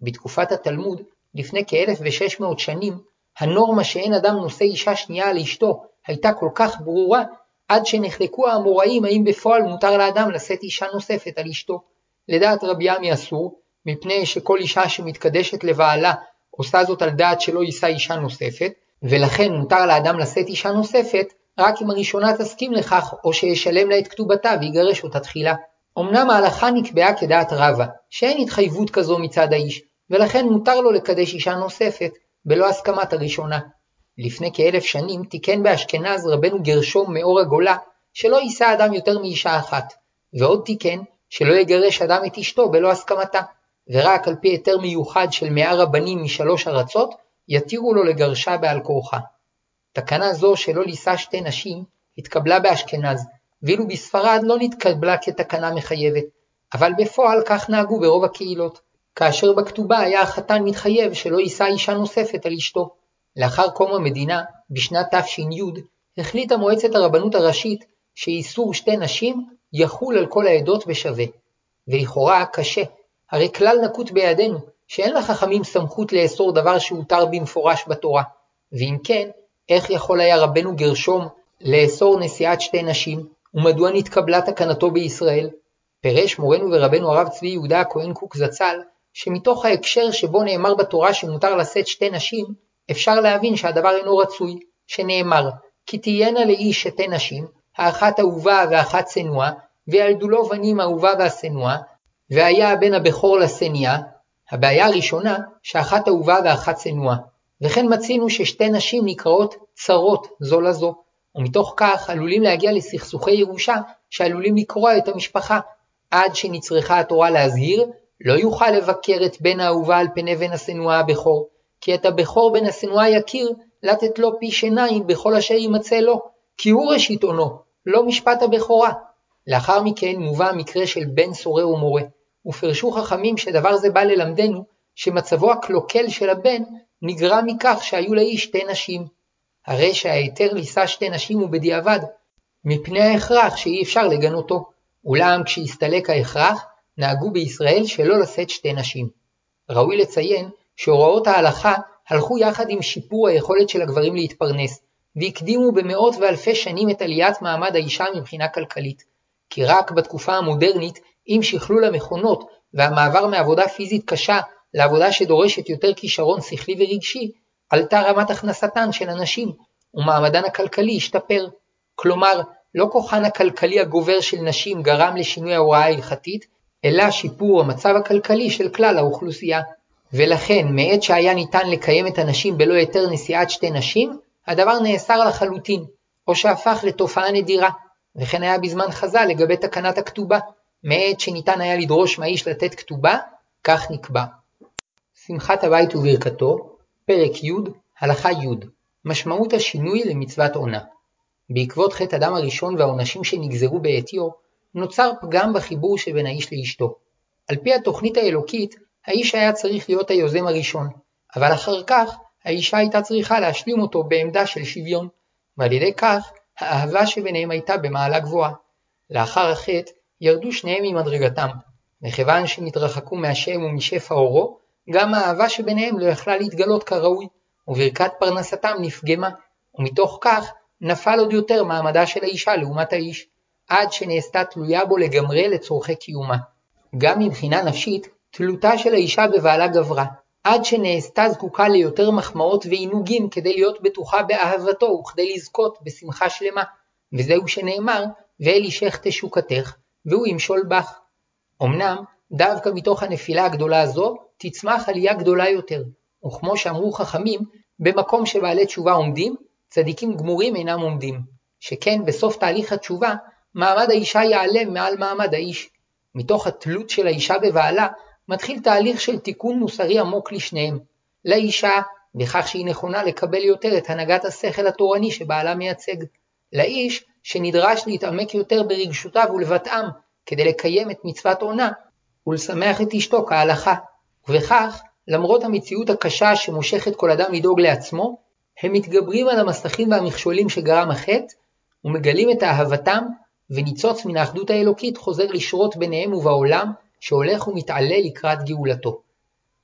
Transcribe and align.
בתקופת 0.00 0.52
התלמוד, 0.52 1.02
לפני 1.36 1.64
כ-1600 1.66 2.58
שנים, 2.58 2.98
הנורמה 3.38 3.84
שאין 3.84 4.14
אדם 4.14 4.36
נושא 4.36 4.64
אישה 4.64 4.96
שנייה 4.96 5.28
על 5.28 5.38
אשתו 5.38 5.82
הייתה 6.06 6.32
כל 6.32 6.48
כך 6.54 6.80
ברורה, 6.80 7.22
עד 7.68 7.86
שנחלקו 7.86 8.48
האמוראים 8.48 9.04
האם 9.04 9.24
בפועל 9.24 9.62
מותר 9.62 9.96
לאדם 9.96 10.30
לשאת 10.30 10.62
אישה 10.62 10.86
נוספת 10.92 11.38
על 11.38 11.48
אשתו. 11.48 11.80
לדעת 12.28 12.64
רבי 12.64 12.88
עמי 12.88 13.12
אסור, 13.12 13.60
מפני 13.86 14.26
שכל 14.26 14.58
אישה 14.58 14.88
שמתקדשת 14.88 15.64
לבעלה 15.64 16.12
עושה 16.50 16.84
זאת 16.84 17.02
על 17.02 17.10
דעת 17.10 17.40
שלא 17.40 17.62
יישא 17.62 17.86
אישה 17.86 18.16
נוספת, 18.16 18.72
ולכן 19.02 19.52
מותר 19.52 19.86
לאדם 19.86 20.18
לשאת 20.18 20.46
אישה 20.48 20.72
נוספת 20.72 21.32
רק 21.58 21.82
אם 21.82 21.90
הראשונה 21.90 22.36
תסכים 22.36 22.72
לכך 22.72 23.14
או 23.24 23.32
שישלם 23.32 23.90
לה 23.90 23.98
את 23.98 24.08
כתובתה 24.08 24.54
ויגרש 24.60 25.04
אותה 25.04 25.20
תחילה. 25.20 25.54
אמנם 25.98 26.30
ההלכה 26.30 26.70
נקבעה 26.70 27.16
כדעת 27.16 27.52
רבה, 27.52 27.86
שאין 28.10 28.38
התחייבות 28.42 28.90
כזו 28.90 29.18
מצד 29.18 29.52
האיש, 29.52 29.82
ולכן 30.10 30.46
מותר 30.46 30.80
לו 30.80 30.90
לקדש 30.90 31.34
אישה 31.34 31.54
נוספת, 31.54 32.12
בלא 32.44 32.68
הסכמת 32.68 33.12
הראשונה. 33.12 33.58
לפני 34.18 34.50
כאלף 34.54 34.82
שנים 34.82 35.24
תיקן 35.24 35.62
באשכנז 35.62 36.26
רבנו 36.26 36.62
גרשום 36.62 37.14
מאור 37.14 37.40
הגולה, 37.40 37.76
שלא 38.12 38.36
יישא 38.36 38.72
אדם 38.72 38.92
יותר 38.92 39.18
מאישה 39.18 39.58
אחת, 39.58 39.94
ועוד 40.38 40.62
תיקן 40.64 40.98
שלא 41.28 41.54
יגרש 41.54 42.02
אדם 42.02 42.22
את 42.26 42.38
אשתו 42.38 42.70
בלא 42.70 42.90
הסכמתה, 42.90 43.40
ורק 43.88 44.28
על 44.28 44.34
פי 44.40 44.48
היתר 44.48 44.78
מיוחד 44.78 45.26
של 45.30 45.50
מאה 45.50 45.74
רבנים 45.74 46.22
משלוש 46.22 46.68
ארצות, 46.68 47.14
יתירו 47.48 47.94
לו 47.94 48.04
לגרשה 48.04 48.56
בעל 48.56 48.80
כורחה. 48.80 49.18
תקנה 49.92 50.32
זו 50.32 50.56
שלא 50.56 50.84
לישא 50.84 51.16
שתי 51.16 51.40
נשים 51.40 51.84
התקבלה 52.18 52.60
באשכנז, 52.60 53.26
ואילו 53.62 53.86
בספרד 53.86 54.40
לא 54.42 54.56
נתקבלה 54.58 55.16
כתקנה 55.18 55.74
מחייבת, 55.74 56.24
אבל 56.74 56.92
בפועל 56.98 57.42
כך 57.46 57.70
נהגו 57.70 58.00
ברוב 58.00 58.24
הקהילות, 58.24 58.80
כאשר 59.16 59.52
בכתובה 59.52 59.98
היה 59.98 60.22
החתן 60.22 60.62
מתחייב 60.62 61.12
שלא 61.12 61.38
יישא 61.38 61.64
אישה 61.64 61.94
נוספת 61.94 62.46
על 62.46 62.52
אשתו. 62.52 62.90
לאחר 63.36 63.70
קום 63.70 63.92
המדינה, 63.92 64.42
בשנת 64.70 65.14
תש"י, 65.14 65.44
החליטה 66.18 66.56
מועצת 66.56 66.94
הרבנות 66.94 67.34
הראשית 67.34 67.84
שאיסור 68.14 68.74
שתי 68.74 68.96
נשים 68.96 69.46
יחול 69.72 70.18
על 70.18 70.26
כל 70.26 70.46
העדות 70.46 70.86
בשווה. 70.86 71.24
ולכאורה 71.88 72.44
קשה, 72.46 72.82
הרי 73.30 73.52
כלל 73.52 73.78
נקוט 73.84 74.10
בידינו, 74.10 74.58
שאין 74.88 75.16
לחכמים 75.16 75.64
סמכות 75.64 76.12
לאסור 76.12 76.52
דבר 76.52 76.78
שהותר 76.78 77.26
במפורש 77.26 77.84
בתורה, 77.88 78.22
ואם 78.72 78.96
כן, 79.04 79.28
איך 79.68 79.90
יכול 79.90 80.20
היה 80.20 80.36
רבנו 80.36 80.76
גרשום 80.76 81.28
לאסור 81.60 82.20
נשיאת 82.20 82.60
שתי 82.60 82.82
נשים, 82.82 83.26
ומדוע 83.54 83.90
נתקבלה 83.90 84.42
תקנתו 84.42 84.90
בישראל? 84.90 85.50
פירש 86.00 86.38
מורנו 86.38 86.70
ורבנו 86.72 87.12
הרב 87.12 87.28
צבי 87.28 87.48
יהודה 87.48 87.80
הכהן 87.80 88.12
קוק 88.12 88.36
זצ"ל, 88.36 88.80
שמתוך 89.18 89.64
ההקשר 89.64 90.10
שבו 90.10 90.42
נאמר 90.42 90.74
בתורה 90.74 91.14
שמותר 91.14 91.56
לשאת 91.56 91.86
שתי 91.86 92.10
נשים, 92.10 92.46
אפשר 92.90 93.20
להבין 93.20 93.56
שהדבר 93.56 93.96
אינו 93.96 94.16
רצוי, 94.16 94.58
שנאמר, 94.86 95.48
כי 95.86 95.98
תהיינה 95.98 96.44
לאיש 96.44 96.82
שתי 96.82 97.08
נשים, 97.08 97.46
האחת 97.78 98.20
אהובה 98.20 98.64
והאחת 98.70 99.08
שנואה, 99.08 99.50
וילדו 99.88 100.28
לו 100.28 100.44
בנים 100.44 100.80
האהובה 100.80 101.12
והשנואה, 101.18 101.76
והיה 102.30 102.70
הבן 102.70 102.94
הבכור 102.94 103.38
לשניה, 103.38 103.98
הבעיה 104.50 104.86
הראשונה, 104.86 105.38
שאחת 105.62 106.08
אהובה 106.08 106.38
ואחת 106.44 106.78
שנואה. 106.78 107.16
וכן 107.60 107.86
מצינו 107.94 108.30
ששתי 108.30 108.68
נשים 108.68 109.02
נקראות 109.06 109.54
צרות 109.74 110.26
זו 110.40 110.60
לזו, 110.60 110.94
ומתוך 111.34 111.74
כך 111.76 112.10
עלולים 112.10 112.42
להגיע 112.42 112.72
לסכסוכי 112.72 113.34
ירושה 113.34 113.76
שעלולים 114.10 114.56
לקרוע 114.56 114.98
את 114.98 115.08
המשפחה, 115.08 115.60
עד 116.10 116.36
שנצרכה 116.36 116.98
התורה 117.00 117.30
להזהיר, 117.30 117.86
לא 118.20 118.32
יוכל 118.32 118.70
לבקר 118.70 119.18
את 119.26 119.40
בן 119.40 119.60
האהובה 119.60 119.98
על 119.98 120.06
פני 120.14 120.36
בן 120.36 120.52
השנואה 120.52 120.98
הבכור, 120.98 121.48
כי 121.80 121.94
את 121.94 122.06
הבכור 122.06 122.52
בן 122.52 122.66
השנואה 122.66 123.08
יכיר, 123.08 123.52
לתת 123.82 124.18
לו 124.18 124.40
פי 124.40 124.50
שיניים 124.50 125.06
בכל 125.06 125.34
אשר 125.34 125.54
יימצא 125.54 125.96
לו, 125.96 126.22
כי 126.58 126.70
הוא 126.70 126.92
ראשית 126.92 127.22
עונו, 127.22 127.58
לא 127.86 128.06
משפט 128.06 128.42
הבכורה. 128.42 128.92
לאחר 129.46 129.82
מכן 129.82 130.16
מובא 130.16 130.48
המקרה 130.48 130.86
של 130.86 131.04
בן 131.14 131.34
סורר 131.34 131.68
ומורה, 131.68 132.02
ופרשו 132.46 132.90
חכמים 132.90 133.36
שדבר 133.36 133.76
זה 133.76 133.90
בא 133.90 134.02
ללמדנו, 134.02 134.64
שמצבו 134.94 135.52
הקלוקל 135.52 136.08
של 136.08 136.30
הבן 136.30 136.62
נגרע 137.02 137.40
מכך 137.46 137.78
שהיו 137.82 138.14
לאיש 138.14 138.42
שתי 138.42 138.64
נשים. 138.64 139.06
הרי 139.66 139.94
שההיתר 139.94 140.52
לישא 140.52 140.86
שתי 140.86 141.08
נשים 141.10 141.38
הוא 141.38 141.48
בדיעבד, 141.48 142.00
מפני 142.64 143.00
ההכרח 143.00 143.56
שאי 143.56 143.82
אפשר 143.82 144.08
לגנותו. 144.08 144.64
אולם 145.04 145.42
כשהסתלק 145.44 146.10
ההכרח, 146.10 146.66
נהגו 146.98 147.30
בישראל 147.30 147.86
שלא 147.86 148.20
לשאת 148.20 148.50
שתי 148.50 148.72
נשים. 148.72 149.08
ראוי 149.70 149.96
לציין 149.96 150.48
שהוראות 150.76 151.26
ההלכה 151.26 151.74
הלכו 152.08 152.38
יחד 152.38 152.66
עם 152.68 152.82
שיפור 152.82 153.28
היכולת 153.28 153.68
של 153.68 153.82
הגברים 153.82 154.14
להתפרנס, 154.14 154.80
והקדימו 155.16 155.72
במאות 155.72 156.14
ואלפי 156.20 156.54
שנים 156.54 156.90
את 156.90 157.02
עליית 157.02 157.42
מעמד 157.42 157.76
האישה 157.76 158.04
מבחינה 158.16 158.48
כלכלית. 158.48 159.04
כי 159.50 159.64
רק 159.64 159.90
בתקופה 159.90 160.34
המודרנית, 160.34 161.00
עם 161.26 161.42
שכלול 161.42 161.84
המכונות 161.84 162.48
והמעבר 162.74 163.26
מעבודה 163.26 163.68
פיזית 163.68 164.04
קשה 164.04 164.40
לעבודה 164.74 165.12
שדורשת 165.12 165.68
יותר 165.68 165.94
כישרון 165.94 166.40
שכלי 166.40 166.74
ורגשי, 166.78 167.32
עלתה 167.70 168.00
רמת 168.00 168.30
הכנסתן 168.30 168.92
של 168.92 169.08
הנשים, 169.08 169.52
ומעמדן 169.94 170.44
הכלכלי 170.44 170.96
השתפר. 170.96 171.48
כלומר, 171.94 172.40
לא 172.74 172.88
כוחן 172.92 173.24
הכלכלי 173.24 173.80
הגובר 173.80 174.20
של 174.20 174.36
נשים 174.36 174.82
גרם 174.82 175.16
לשינוי 175.16 175.54
ההוראה 175.54 175.84
ההלכתית, 175.84 176.46
אלא 176.84 177.10
שיפור 177.10 177.60
המצב 177.60 177.94
הכלכלי 177.96 178.50
של 178.50 178.68
כלל 178.68 178.98
האוכלוסייה. 178.98 179.60
ולכן, 180.12 180.66
מעת 180.70 181.02
שהיה 181.02 181.34
ניתן 181.34 181.70
לקיים 181.70 182.06
את 182.06 182.18
הנשים 182.18 182.58
בלא 182.58 182.74
היתר 182.74 183.10
נשיאת 183.10 183.50
שתי 183.50 183.70
נשים, 183.70 184.18
הדבר 184.46 184.78
נאסר 184.78 185.24
לחלוטין, 185.28 185.84
או 186.28 186.34
שהפך 186.34 186.80
לתופעה 186.86 187.32
נדירה, 187.32 187.70
וכן 188.16 188.42
היה 188.42 188.58
בזמן 188.58 188.90
חז"ל 188.90 189.24
לגבי 189.28 189.56
תקנת 189.56 189.98
הכתובה, 189.98 190.38
מעת 190.84 191.20
שניתן 191.20 191.60
היה 191.60 191.76
לדרוש 191.76 192.18
מהאיש 192.18 192.48
לתת 192.48 192.74
כתובה, 192.74 193.18
כך 193.64 193.90
נקבע. 193.90 194.24
שמחת 195.26 195.64
הבית 195.64 195.96
וברכתו, 195.96 196.76
פרק 197.06 197.44
י', 197.44 197.52
הלכה 198.00 198.32
י', 198.32 198.66
משמעות 199.04 199.52
השינוי 199.52 200.02
למצוות 200.04 200.56
עונה. 200.56 200.80
בעקבות 201.50 201.92
חטא 201.92 202.16
אדם 202.16 202.34
הראשון 202.34 202.78
והעונשים 202.78 203.24
שנגזרו 203.24 203.80
בעטיו, 203.80 204.28
נוצר 204.76 205.12
פגם 205.20 205.52
בחיבור 205.52 205.98
שבין 205.98 206.26
האיש 206.26 206.52
לאשתו. 206.52 206.94
על 207.48 207.56
פי 207.56 207.74
התוכנית 207.74 208.16
האלוקית, 208.16 208.74
האיש 209.06 209.34
היה 209.34 209.52
צריך 209.52 209.88
להיות 209.88 210.10
היוזם 210.10 210.46
הראשון, 210.46 210.88
אבל 211.36 211.52
אחר 211.52 211.82
כך 211.82 212.16
האישה 212.44 212.76
הייתה 212.76 213.02
צריכה 213.02 213.40
להשלים 213.40 213.80
אותו 213.80 214.02
בעמדה 214.02 214.46
של 214.46 214.64
שוויון, 214.64 215.08
ועל 215.58 215.72
ידי 215.72 215.94
כך 215.94 216.32
האהבה 216.58 217.06
שביניהם 217.06 217.50
הייתה 217.50 217.76
במעלה 217.76 218.20
גבוהה. 218.20 218.52
לאחר 219.10 219.50
החטא 219.50 219.90
ירדו 220.20 220.52
שניהם 220.52 220.82
ממדרגתם, 220.82 221.48
מכיוון 222.02 222.46
שנתרחקו 222.46 223.16
מהשם 223.16 223.62
ומשפע 223.62 224.14
אורו, 224.14 224.58
גם 224.90 225.14
האהבה 225.14 225.48
שביניהם 225.48 225.98
לא 225.98 226.06
יכלה 226.06 226.36
להתגלות 226.36 226.84
כראוי, 226.84 227.26
וברכת 227.68 228.10
פרנסתם 228.18 228.74
נפגמה, 228.80 229.30
ומתוך 229.78 230.18
כך 230.20 230.52
נפל 230.80 231.18
עוד 231.18 231.32
יותר 231.32 231.64
מעמדה 231.64 232.06
של 232.06 232.24
האישה 232.24 232.56
לעומת 232.56 232.92
האיש, 232.92 233.26
עד 233.68 233.92
שנעשתה 233.92 234.44
תלויה 234.44 234.84
בו 234.84 234.96
לגמרי 234.96 235.48
לצורכי 235.48 235.96
קיומה. 235.96 236.36
גם 236.98 237.18
מבחינה 237.18 237.62
נפשית, 237.62 238.08
תלותה 238.30 238.78
של 238.78 238.94
האישה 238.94 239.26
בבעלה 239.26 239.68
גברה, 239.68 240.04
עד 240.44 240.64
שנעשתה 240.64 241.28
זקוקה 241.28 241.68
ליותר 241.68 242.10
מחמאות 242.10 242.66
ועינוגים 242.66 243.28
כדי 243.28 243.52
להיות 243.54 243.82
בטוחה 243.82 244.22
באהבתו 244.22 244.86
וכדי 244.86 245.34
לזכות 245.34 245.78
בשמחה 245.82 246.30
שלמה, 246.30 246.62
וזהו 247.12 247.48
שנאמר, 247.48 248.04
ואל 248.40 248.62
אישך 248.64 248.98
תשוקתך, 249.02 249.76
והוא 250.06 250.26
ימשול 250.26 250.62
בך. 250.68 250.98
אמנם, 251.62 251.96
דווקא 252.32 252.70
מתוך 252.74 253.02
הנפילה 253.02 253.44
הגדולה 253.44 253.80
הזו, 253.80 254.16
תצמח 254.36 254.88
עלייה 254.88 255.14
גדולה 255.14 255.48
יותר, 255.48 255.82
וכמו 256.26 256.56
שאמרו 256.56 256.92
חכמים, 256.92 257.40
במקום 257.78 258.26
שבעלי 258.26 258.66
תשובה 258.66 258.92
עומדים, 258.92 259.34
צדיקים 259.68 260.16
גמורים 260.16 260.56
אינם 260.56 260.80
עומדים, 260.80 261.20
שכן 261.60 262.04
בסוף 262.04 262.36
תהליך 262.36 262.72
התשובה, 262.72 263.14
מעמד 263.56 263.86
האישה 263.90 264.22
ייעלם 264.22 264.74
מעל 264.74 264.96
מעמד 264.96 265.34
האיש. 265.34 265.70
מתוך 266.14 266.46
התלות 266.46 266.90
של 266.90 267.06
האישה 267.06 267.34
בבעלה, 267.42 267.86
מתחיל 268.28 268.60
תהליך 268.60 269.00
של 269.00 269.18
תיקון 269.18 269.58
מוסרי 269.58 269.98
עמוק 269.98 270.32
לשניהם. 270.32 270.78
לאישה, 271.24 271.80
בכך 272.14 272.48
שהיא 272.48 272.66
נכונה 272.66 273.02
לקבל 273.02 273.44
יותר 273.44 273.78
את 273.78 273.90
הנהגת 273.90 274.24
השכל 274.24 274.66
התורני 274.66 275.10
שבעלה 275.10 275.54
מייצג. 275.54 275.96
לאיש, 276.52 277.04
שנדרש 277.22 277.86
להתעמק 277.86 278.34
יותר 278.34 278.62
ברגשותיו 278.62 279.26
ולבטאם, 279.34 279.84
כדי 280.26 280.44
לקיים 280.44 280.90
את 280.90 280.98
מצוות 281.04 281.42
עונה, 281.42 281.70
ולשמח 282.26 282.80
את 282.80 282.94
אשתו 282.94 283.26
כהלכה. 283.28 283.74
ובכך, 284.28 284.82
למרות 285.08 285.44
המציאות 285.44 285.90
הקשה 285.90 286.36
שמושכת 286.36 286.96
כל 286.96 287.10
אדם 287.10 287.32
לדאוג 287.32 287.60
לעצמו, 287.60 288.18
הם 288.62 288.72
מתגברים 288.72 289.28
על 289.28 289.40
המסכים 289.40 289.90
והמכשולים 289.90 290.48
שגרם 290.48 290.90
החטא, 290.90 291.34
ומגלים 291.84 292.30
את 292.30 292.42
אהבתם, 292.42 293.04
וניצוץ 293.50 294.04
מן 294.04 294.16
האחדות 294.16 294.50
האלוקית 294.50 294.96
חוזר 294.96 295.26
לשרות 295.26 295.76
ביניהם 295.76 296.12
ובעולם, 296.12 296.72
שהולך 297.00 297.48
ומתעלה 297.48 297.96
לקראת 298.04 298.38
גאולתו. 298.44 299.00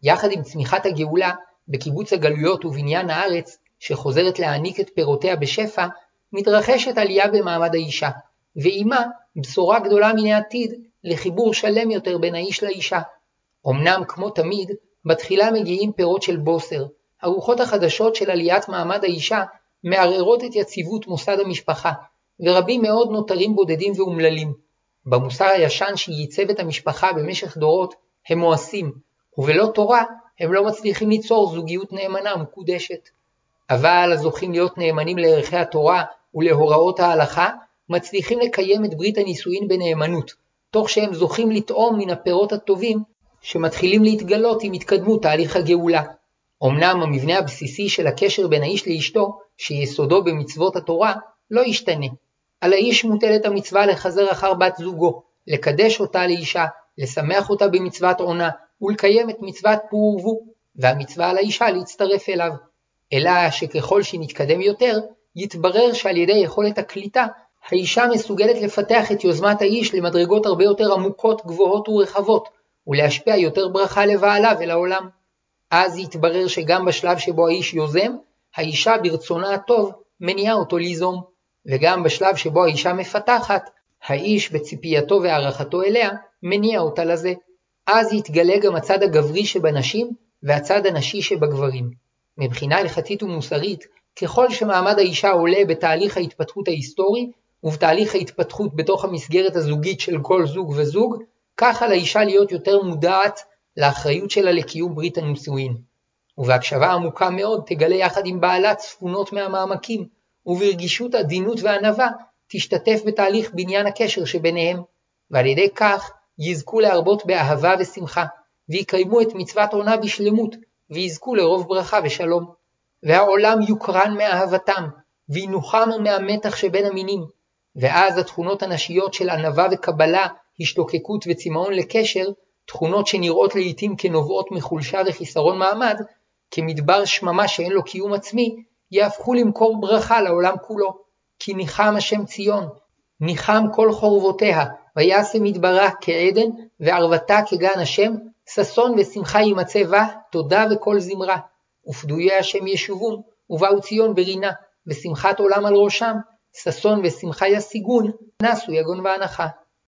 יחד 0.02 0.32
עם 0.32 0.42
צמיחת 0.42 0.86
הגאולה, 0.86 1.30
בקיבוץ 1.68 2.12
הגלויות 2.12 2.64
ובניין 2.64 3.10
הארץ, 3.10 3.58
שחוזרת 3.78 4.38
להעניק 4.38 4.80
את 4.80 4.90
פירותיה 4.94 5.36
בשפע, 5.36 5.86
מתרחשת 6.32 6.98
עלייה 6.98 7.28
במעמד 7.28 7.74
האישה, 7.74 8.10
ועימה 8.56 9.02
בשורה 9.36 9.80
גדולה 9.80 10.12
מן 10.12 10.26
העתיד 10.26 10.74
לחיבור 11.04 11.54
שלם 11.54 11.90
יותר 11.90 12.18
בין 12.18 12.34
האיש 12.34 12.62
לאישה. 12.62 13.00
אמנם, 13.68 14.02
כמו 14.08 14.30
תמיד, 14.30 14.70
בתחילה 15.04 15.50
מגיעים 15.50 15.92
פירות 15.92 16.22
של 16.22 16.36
בוסר, 16.36 16.86
הרוחות 17.22 17.60
החדשות 17.60 18.16
של 18.16 18.30
עליית 18.30 18.68
מעמד 18.68 19.04
האישה 19.04 19.42
מערערות 19.84 20.44
את 20.44 20.56
יציבות 20.56 21.06
מוסד 21.06 21.40
המשפחה, 21.40 21.92
ורבים 22.42 22.82
מאוד 22.82 23.10
נותרים 23.10 23.54
בודדים 23.54 23.92
ואומללים. 23.96 24.52
במוסר 25.06 25.44
הישן 25.44 25.96
שייצב 25.96 26.50
את 26.50 26.60
המשפחה 26.60 27.12
במשך 27.12 27.56
דורות 27.56 27.94
הם 28.28 28.38
מואסים, 28.38 28.92
ובלא 29.38 29.66
תורה 29.74 30.04
הם 30.40 30.52
לא 30.52 30.64
מצליחים 30.64 31.10
ליצור 31.10 31.54
זוגיות 31.54 31.92
נאמנה 31.92 32.34
ומקודשת. 32.34 33.08
אבל 33.70 34.10
הזוכים 34.12 34.52
להיות 34.52 34.78
נאמנים 34.78 35.18
לערכי 35.18 35.56
התורה 35.56 36.04
ולהוראות 36.34 37.00
ההלכה, 37.00 37.50
מצליחים 37.88 38.38
לקיים 38.38 38.84
את 38.84 38.94
ברית 38.94 39.18
הנישואין 39.18 39.68
בנאמנות, 39.68 40.32
תוך 40.70 40.90
שהם 40.90 41.14
זוכים 41.14 41.50
לטעום 41.50 41.98
מן 41.98 42.10
הפירות 42.10 42.52
הטובים 42.52 42.98
שמתחילים 43.40 44.04
להתגלות 44.04 44.62
עם 44.62 44.72
התקדמות 44.72 45.22
תהליך 45.22 45.56
הגאולה. 45.56 46.02
אמנם 46.64 47.02
המבנה 47.02 47.38
הבסיסי 47.38 47.88
של 47.88 48.06
הקשר 48.06 48.48
בין 48.48 48.62
האיש 48.62 48.88
לאשתו, 48.88 49.38
שיסודו 49.56 50.24
במצוות 50.24 50.76
התורה, 50.76 51.14
לא 51.50 51.60
ישתנה. 51.60 52.06
על 52.62 52.72
האיש 52.72 53.04
מוטלת 53.04 53.46
המצווה 53.46 53.86
לחזר 53.86 54.32
אחר 54.32 54.54
בת 54.54 54.76
זוגו, 54.76 55.22
לקדש 55.46 56.00
אותה 56.00 56.26
לאישה, 56.26 56.64
לשמח 56.98 57.50
אותה 57.50 57.68
במצוות 57.68 58.20
עונה, 58.20 58.50
ולקיים 58.82 59.30
את 59.30 59.36
מצוות 59.40 59.78
פור 59.90 60.14
ורבו, 60.14 60.40
והמצווה 60.76 61.30
על 61.30 61.36
האישה 61.36 61.70
להצטרף 61.70 62.28
אליו. 62.28 62.50
אלא 63.12 63.50
שככל 63.50 64.02
שנתקדם 64.02 64.60
יותר, 64.60 64.98
יתברר 65.36 65.92
שעל 65.92 66.16
ידי 66.16 66.32
יכולת 66.32 66.78
הקליטה, 66.78 67.26
האישה 67.68 68.06
מסוגלת 68.06 68.62
לפתח 68.62 69.12
את 69.12 69.24
יוזמת 69.24 69.62
האיש 69.62 69.94
למדרגות 69.94 70.46
הרבה 70.46 70.64
יותר 70.64 70.92
עמוקות, 70.92 71.46
גבוהות 71.46 71.88
ורחבות, 71.88 72.48
ולהשפיע 72.86 73.36
יותר 73.36 73.68
ברכה 73.68 74.06
לבעלה 74.06 74.52
ולעולם. 74.60 75.08
אז 75.70 75.98
יתברר 75.98 76.46
שגם 76.46 76.84
בשלב 76.84 77.18
שבו 77.18 77.48
האיש 77.48 77.74
יוזם, 77.74 78.12
האישה 78.56 78.94
ברצונה 79.02 79.54
הטוב 79.54 79.92
מניעה 80.20 80.54
אותו 80.54 80.78
ליזום, 80.78 81.31
וגם 81.66 82.02
בשלב 82.02 82.36
שבו 82.36 82.64
האישה 82.64 82.92
מפתחת, 82.92 83.70
האיש 84.06 84.52
בציפייתו 84.52 85.20
והערכתו 85.22 85.82
אליה 85.82 86.10
מניע 86.42 86.80
אותה 86.80 87.04
לזה. 87.04 87.32
אז 87.86 88.12
יתגלה 88.12 88.58
גם 88.58 88.76
הצד 88.76 89.02
הגברי 89.02 89.44
שבנשים 89.44 90.10
והצד 90.42 90.86
הנשי 90.86 91.22
שבגברים. 91.22 91.90
מבחינה 92.38 92.78
הלכתית 92.78 93.22
ומוסרית, 93.22 93.86
ככל 94.22 94.50
שמעמד 94.50 94.98
האישה 94.98 95.30
עולה 95.30 95.64
בתהליך 95.68 96.16
ההתפתחות 96.16 96.68
ההיסטורי, 96.68 97.30
ובתהליך 97.64 98.14
ההתפתחות 98.14 98.76
בתוך 98.76 99.04
המסגרת 99.04 99.56
הזוגית 99.56 100.00
של 100.00 100.18
כל 100.22 100.46
זוג 100.46 100.72
וזוג, 100.76 101.16
כך 101.56 101.82
על 101.82 101.90
האישה 101.90 102.24
להיות 102.24 102.52
יותר 102.52 102.82
מודעת 102.82 103.40
לאחריות 103.76 104.30
שלה 104.30 104.52
לקיום 104.52 104.94
ברית 104.94 105.18
הנישואין. 105.18 105.76
ובהקשבה 106.38 106.92
עמוקה 106.92 107.30
מאוד 107.30 107.62
תגלה 107.66 107.94
יחד 107.94 108.22
עם 108.26 108.40
בעלה 108.40 108.74
צפונות 108.74 109.32
מהמעמקים, 109.32 110.06
וברגישות 110.46 111.14
עדינות 111.14 111.58
וענווה 111.62 112.08
תשתתף 112.48 113.00
בתהליך 113.06 113.50
בניין 113.54 113.86
הקשר 113.86 114.24
שביניהם, 114.24 114.82
ועל 115.30 115.46
ידי 115.46 115.68
כך 115.74 116.10
יזכו 116.38 116.80
להרבות 116.80 117.26
באהבה 117.26 117.74
ושמחה, 117.78 118.24
ויקיימו 118.68 119.20
את 119.20 119.34
מצוות 119.34 119.72
עונה 119.72 119.96
בשלמות, 119.96 120.56
ויזכו 120.90 121.34
לרוב 121.34 121.68
ברכה 121.68 121.98
ושלום. 122.04 122.52
והעולם 123.02 123.58
יוקרן 123.68 124.14
מאהבתם, 124.18 124.88
וינוחם 125.28 125.88
מהמתח 126.02 126.56
שבין 126.56 126.86
המינים, 126.86 127.20
ואז 127.76 128.18
התכונות 128.18 128.62
הנשיות 128.62 129.14
של 129.14 129.30
ענווה 129.30 129.66
וקבלה, 129.72 130.26
השתוקקות 130.60 131.24
וצמאון 131.28 131.72
לקשר, 131.72 132.24
תכונות 132.66 133.06
שנראות 133.06 133.54
לעיתים 133.54 133.96
כנובעות 133.96 134.50
מחולשה 134.50 135.00
וחיסרון 135.06 135.58
מעמד, 135.58 135.96
כמדבר 136.50 137.04
שממה 137.04 137.48
שאין 137.48 137.72
לו 137.72 137.84
קיום 137.84 138.12
עצמי, 138.12 138.62
יהפכו 138.92 139.34
למקור 139.34 139.80
ברכה 139.80 140.20
לעולם 140.20 140.54
כולו. 140.66 141.02
כי 141.38 141.54
ניחם 141.54 141.94
השם 141.96 142.24
ציון, 142.24 142.68
ניחם 143.20 143.64
כל 143.74 143.92
חורבותיה, 143.92 144.64
ויעשה 144.96 145.38
מדברה 145.40 145.90
כעדן, 146.00 146.50
וערבתה 146.80 147.40
כגן 147.46 147.78
השם, 147.78 148.12
ששון 148.48 148.94
ושמחה 148.98 149.40
יימצא 149.40 149.84
בה, 149.84 150.06
תודה 150.32 150.66
וכל 150.70 151.00
זמרה. 151.00 151.36
ופדויי 151.88 152.38
השם 152.38 152.66
ישובון, 152.66 153.22
ובאו 153.50 153.80
ציון 153.80 154.14
ברינה, 154.14 154.50
ושמחת 154.86 155.40
עולם 155.40 155.66
על 155.66 155.74
ראשם, 155.74 156.16
ששון 156.56 157.00
ושמחה 157.04 157.48
ישיגון, 157.48 158.10
נסו 158.42 158.72
יגון 158.72 159.06
ואנחה. 159.06 159.46